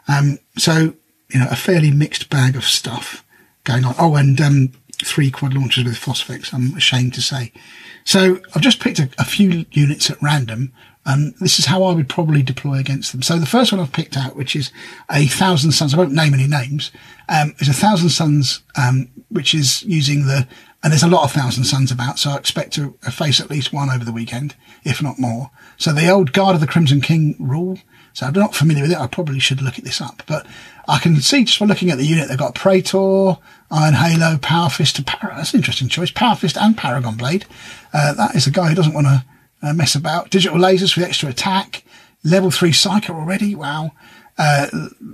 [0.07, 0.93] Um, so,
[1.29, 3.24] you know, a fairly mixed bag of stuff
[3.65, 3.95] going on.
[3.99, 4.71] Oh, and, um,
[5.03, 7.51] three quad launchers with Phosphex, I'm ashamed to say.
[8.05, 10.71] So I've just picked a, a few units at random
[11.05, 13.21] and this is how I would probably deploy against them.
[13.21, 14.71] So the first one I've picked out, which is
[15.11, 16.91] a Thousand Sons, I won't name any names,
[17.29, 20.47] um, is a Thousand Sons, um, which is using the
[20.83, 23.73] and there's a lot of Thousand Sons about, so I expect to face at least
[23.73, 25.49] one over the weekend, if not more.
[25.77, 27.79] So the old Guard of the Crimson King rule.
[28.15, 28.97] So I'm not familiar with it.
[28.97, 30.47] I probably should look at this up, but
[30.87, 33.37] I can see just by looking at the unit, they've got Praetor,
[33.69, 36.11] Iron Halo, Power Fist, Par- that's an interesting choice.
[36.11, 37.45] Power Fist and Paragon Blade.
[37.93, 39.25] Uh, that is a guy who doesn't want to
[39.61, 40.29] uh, mess about.
[40.29, 41.83] Digital lasers with extra attack.
[42.23, 43.53] Level three Psyker already.
[43.53, 43.91] Wow.
[44.37, 44.67] Uh,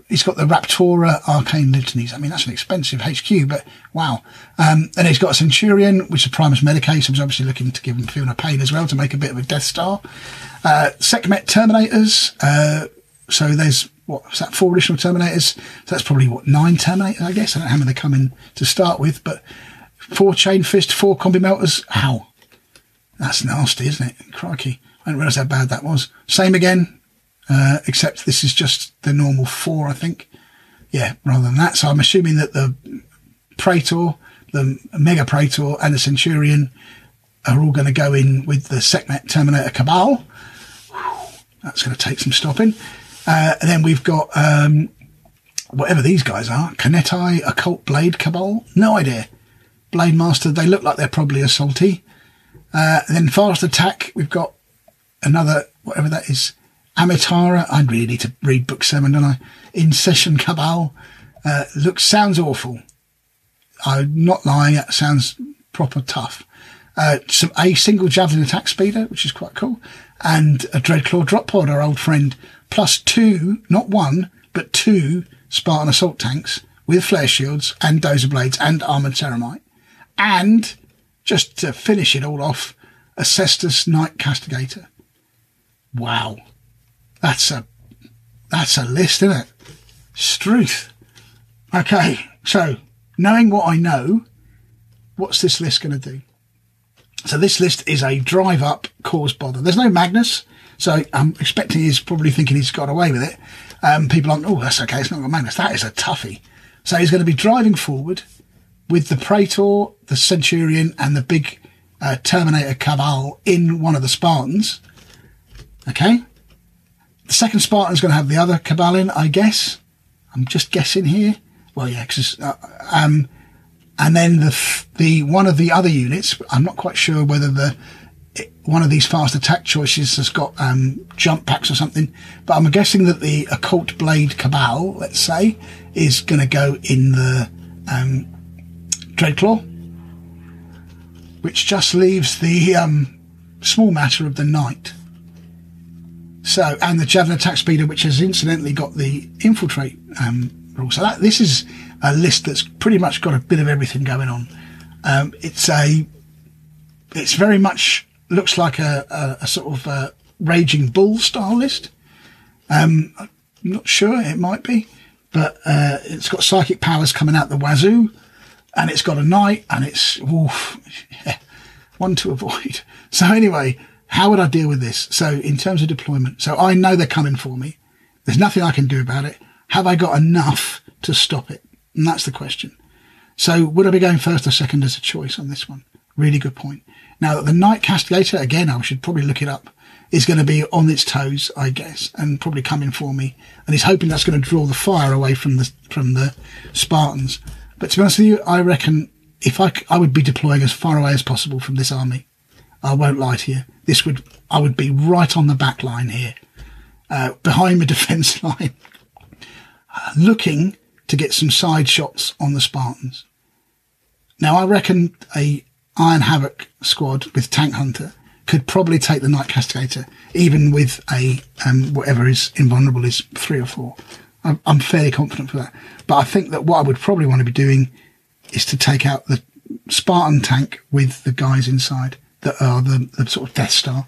[0.09, 2.13] he's got the Raptora Arcane Litanies.
[2.13, 4.24] I mean, that's an expensive HQ, but wow.
[4.57, 7.82] Um, and he's got a Centurion, which is Primus Medicae, so he's obviously looking to
[7.82, 10.01] give him Feel No Pain as well to make a bit of a Death Star.
[10.63, 12.36] Uh, Sekhmet Terminators.
[12.41, 12.88] Uh,
[13.30, 15.55] so there's, what, is that four additional Terminators?
[15.55, 17.55] So that's probably, what, nine Terminators, I guess.
[17.55, 19.43] I don't know how many they come in to start with, but
[19.97, 21.86] four Chain Fist, four Combi Meltas.
[21.89, 22.28] How?
[23.19, 24.34] That's nasty, isn't it?
[24.34, 24.82] Crikey.
[25.01, 26.09] I didn't realise how bad that was.
[26.28, 27.01] Same again,
[27.52, 30.30] uh, except this is just the normal four, I think.
[30.91, 31.76] Yeah, rather than that.
[31.76, 32.76] So I'm assuming that the
[33.58, 34.16] Praetor,
[34.54, 36.72] the Mega Praetor, and the Centurion
[37.47, 40.24] are all going to go in with the Sekhmet Terminator Cabal.
[40.91, 41.28] Whew,
[41.64, 42.74] that's going to take some stopping.
[43.28, 44.89] Uh, and then we've got um,
[45.72, 46.72] whatever these guys are.
[46.74, 48.66] Khenetai, Occult Blade Cabal.
[48.76, 49.28] No idea.
[49.91, 52.04] Blade Master, they look like they're probably a salty.
[52.74, 54.54] Uh, then fast attack, we've got
[55.22, 56.54] another whatever that is.
[56.97, 59.39] Ammitara, I really need to read book seven, don't I?
[59.73, 60.93] Intercession Cabal,
[61.45, 62.81] uh, looks, sounds awful.
[63.85, 65.39] I'm not lying, it sounds
[65.71, 66.45] proper tough.
[66.97, 69.79] Uh, some, a single javelin attack speeder, which is quite cool,
[70.21, 72.35] and a Dreadclaw drop pod, our old friend,
[72.69, 78.57] plus two, not one, but two Spartan assault tanks with flare shields and dozer blades
[78.59, 79.61] and armored ceramite.
[80.17, 80.73] And
[81.23, 82.75] just to finish it all off,
[83.17, 84.87] a Cerastus Knight Castigator.
[85.93, 86.37] Wow.
[87.22, 87.65] That's a,
[88.49, 89.53] that's a list, isn't it?
[90.15, 90.91] Struth.
[91.74, 92.19] Okay.
[92.43, 92.78] So
[93.17, 94.26] knowing what I know,
[95.15, 96.22] what's this list going to do?
[97.26, 99.61] So this list is a drive up cause bother.
[99.61, 100.43] There's no Magnus.
[100.78, 103.38] So I'm expecting he's probably thinking he's got away with it.
[103.84, 104.99] Um, people aren't, oh, that's okay.
[104.99, 105.55] It's not got Magnus.
[105.55, 106.41] That is a toughie.
[106.84, 108.24] So he's going to be driving forward
[108.89, 111.59] with the Praetor, the Centurion and the big
[112.01, 114.82] uh, Terminator Cabal in one of the Spartans.
[115.88, 116.24] Okay.
[117.32, 119.79] The second Spartan's going to have the other Cabal in, I guess.
[120.36, 121.36] I'm just guessing here.
[121.73, 122.57] Well, yeah, because, uh,
[122.91, 123.29] um,
[123.97, 127.77] and then the, the, one of the other units, I'm not quite sure whether the,
[128.65, 132.13] one of these fast attack choices has got, um, jump packs or something,
[132.45, 135.57] but I'm guessing that the occult blade cabal, let's say,
[135.93, 137.49] is going to go in the,
[137.89, 138.27] um,
[139.15, 139.63] Dreadclaw,
[141.43, 143.21] which just leaves the, um,
[143.61, 144.91] small matter of the knight.
[146.43, 150.91] So, and the javelin attack speeder, which has incidentally got the infiltrate, um, rule.
[150.91, 151.65] So that, this is
[152.01, 154.47] a list that's pretty much got a bit of everything going on.
[155.03, 156.05] Um, it's a,
[157.15, 161.89] it's very much looks like a, a, a sort of a raging bull style list.
[162.69, 163.29] Um, I'm
[163.63, 164.87] not sure it might be,
[165.31, 168.09] but uh, it's got psychic powers coming out the wazoo,
[168.75, 170.79] and it's got a knight, and it's oof,
[171.25, 171.37] yeah,
[171.97, 172.81] one to avoid.
[173.11, 173.77] So anyway,
[174.12, 175.07] how would I deal with this?
[175.09, 177.78] So in terms of deployment, so I know they're coming for me.
[178.26, 179.38] There's nothing I can do about it.
[179.70, 181.64] Have I got enough to stop it?
[181.95, 182.78] And that's the question.
[183.38, 185.86] So would I be going first or second as a choice on this one?
[186.18, 186.84] Really good point.
[187.22, 189.70] Now the Knight Castigator, again, I should probably look it up,
[190.12, 193.38] is going to be on its toes, I guess, and probably coming for me.
[193.66, 196.36] And he's hoping that's going to draw the fire away from the, from the
[196.74, 197.39] Spartans.
[197.80, 199.09] But to be honest with you, I reckon
[199.39, 202.28] if I, I would be deploying as far away as possible from this army.
[202.84, 203.59] I won't lie to you.
[203.86, 206.36] This would, I would be right on the back line here,
[207.09, 208.75] uh, behind the defence line
[210.17, 210.77] looking
[211.07, 213.25] to get some side shots on the Spartans.
[214.39, 215.63] Now, I reckon a
[215.97, 218.13] Iron Havoc squad with Tank Hunter
[218.47, 223.59] could probably take the Knight Castigator, even with a um, whatever is invulnerable is three
[223.59, 223.95] or four.
[224.43, 225.73] I'm, I'm fairly confident for that.
[226.07, 227.91] But I think that what I would probably want to be doing
[228.53, 229.43] is to take out the
[229.89, 234.05] Spartan tank with the guys inside that are the, the sort of Death Star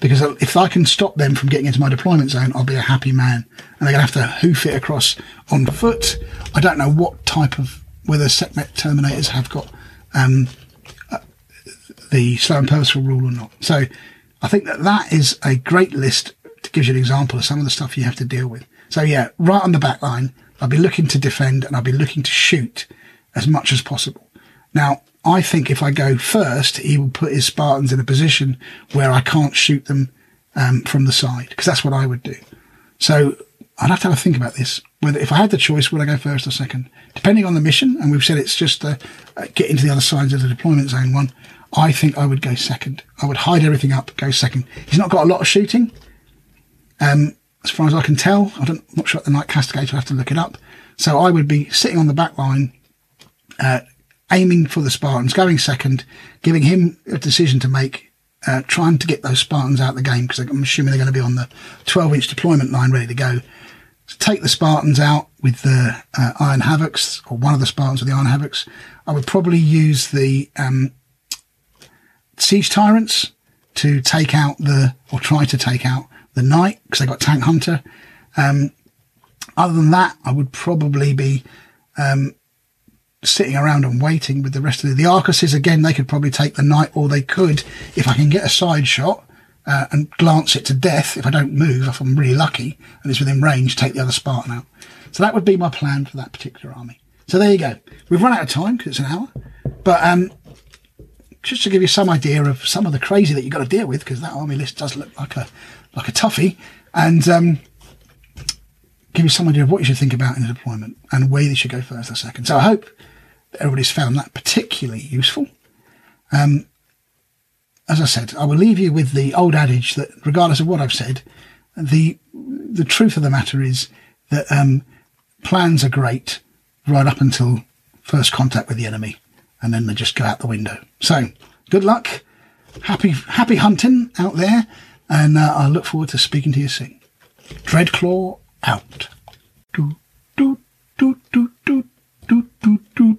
[0.00, 2.80] because if I can stop them from getting into my deployment zone, I'll be a
[2.80, 3.44] happy man.
[3.78, 5.16] And they're going to have to hoof it across
[5.50, 6.18] on foot.
[6.54, 9.70] I don't know what type of whether Sekhmet Terminators have got
[10.14, 10.48] um,
[11.12, 11.18] uh,
[12.10, 13.52] the slow and purposeful rule or not.
[13.60, 13.84] So
[14.40, 17.58] I think that that is a great list to give you an example of some
[17.58, 18.66] of the stuff you have to deal with.
[18.88, 21.92] So yeah, right on the back line, I'll be looking to defend and I'll be
[21.92, 22.86] looking to shoot
[23.34, 24.28] as much as possible.
[24.72, 28.58] Now, I think if I go first, he will put his Spartans in a position
[28.92, 30.10] where I can't shoot them
[30.56, 32.36] um, from the side because that's what I would do.
[32.98, 33.36] So
[33.78, 34.80] I'd have to have a think about this.
[35.00, 36.90] Whether if I had the choice, would I go first or second?
[37.14, 38.96] Depending on the mission, and we've said it's just uh,
[39.54, 41.32] get into the other sides of the deployment zone one.
[41.72, 43.02] I think I would go second.
[43.22, 44.64] I would hide everything up, go second.
[44.86, 45.92] He's not got a lot of shooting.
[47.00, 49.48] Um, as far as I can tell, I don't, I'm not sure what the Knight
[49.48, 49.92] Castigator.
[49.94, 50.58] I have to look it up.
[50.96, 52.72] So I would be sitting on the back line,
[53.58, 53.80] uh,
[54.30, 56.04] aiming for the Spartans, going second,
[56.42, 58.12] giving him a decision to make,
[58.46, 61.12] uh, trying to get those Spartans out of the game because I'm assuming they're going
[61.12, 61.48] to be on the
[61.86, 63.40] 12 inch deployment line ready to go.
[64.06, 68.00] So take the Spartans out with the uh, Iron Havocs or one of the Spartans
[68.00, 68.68] with the Iron Havocs.
[69.06, 70.92] I would probably use the um,
[72.36, 73.32] Siege Tyrants
[73.74, 77.44] to take out the, or try to take out the Knight because they got Tank
[77.44, 77.82] Hunter.
[78.36, 78.72] Um,
[79.56, 81.44] other than that, I would probably be
[81.98, 82.34] um,
[83.22, 85.54] sitting around and waiting with the rest of the, the Arcuses.
[85.54, 87.62] Again, they could probably take the Knight, or they could,
[87.94, 89.24] if I can get a side shot
[89.66, 93.10] uh, and glance it to death, if I don't move, if I'm really lucky and
[93.10, 94.66] it's within range, take the other Spartan out.
[95.12, 97.00] So that would be my plan for that particular army.
[97.26, 97.76] So there you go.
[98.08, 99.28] We've run out of time because it's an hour,
[99.84, 100.32] but um,
[101.42, 103.68] just to give you some idea of some of the crazy that you've got to
[103.68, 105.46] deal with, because that army list does look like a
[105.94, 106.56] like a toughie,
[106.94, 107.58] and um,
[109.12, 111.42] give you some idea of what you should think about in the deployment and where
[111.42, 112.46] you should go first or second.
[112.46, 112.88] So I hope
[113.58, 115.48] everybody's found that particularly useful.
[116.32, 116.66] Um,
[117.88, 120.80] as I said, I will leave you with the old adage that, regardless of what
[120.80, 121.22] I've said,
[121.76, 123.88] the the truth of the matter is
[124.30, 124.84] that um,
[125.42, 126.40] plans are great
[126.86, 127.64] right up until
[128.00, 129.16] first contact with the enemy,
[129.60, 130.84] and then they just go out the window.
[131.00, 131.26] So,
[131.70, 132.22] good luck,
[132.82, 134.68] happy happy hunting out there,
[135.08, 137.00] and uh, I look forward to speaking to you soon.
[137.64, 139.08] Dreadclaw out.
[139.72, 139.96] Do
[140.36, 140.58] do
[140.96, 141.84] do do do
[142.28, 143.18] do do do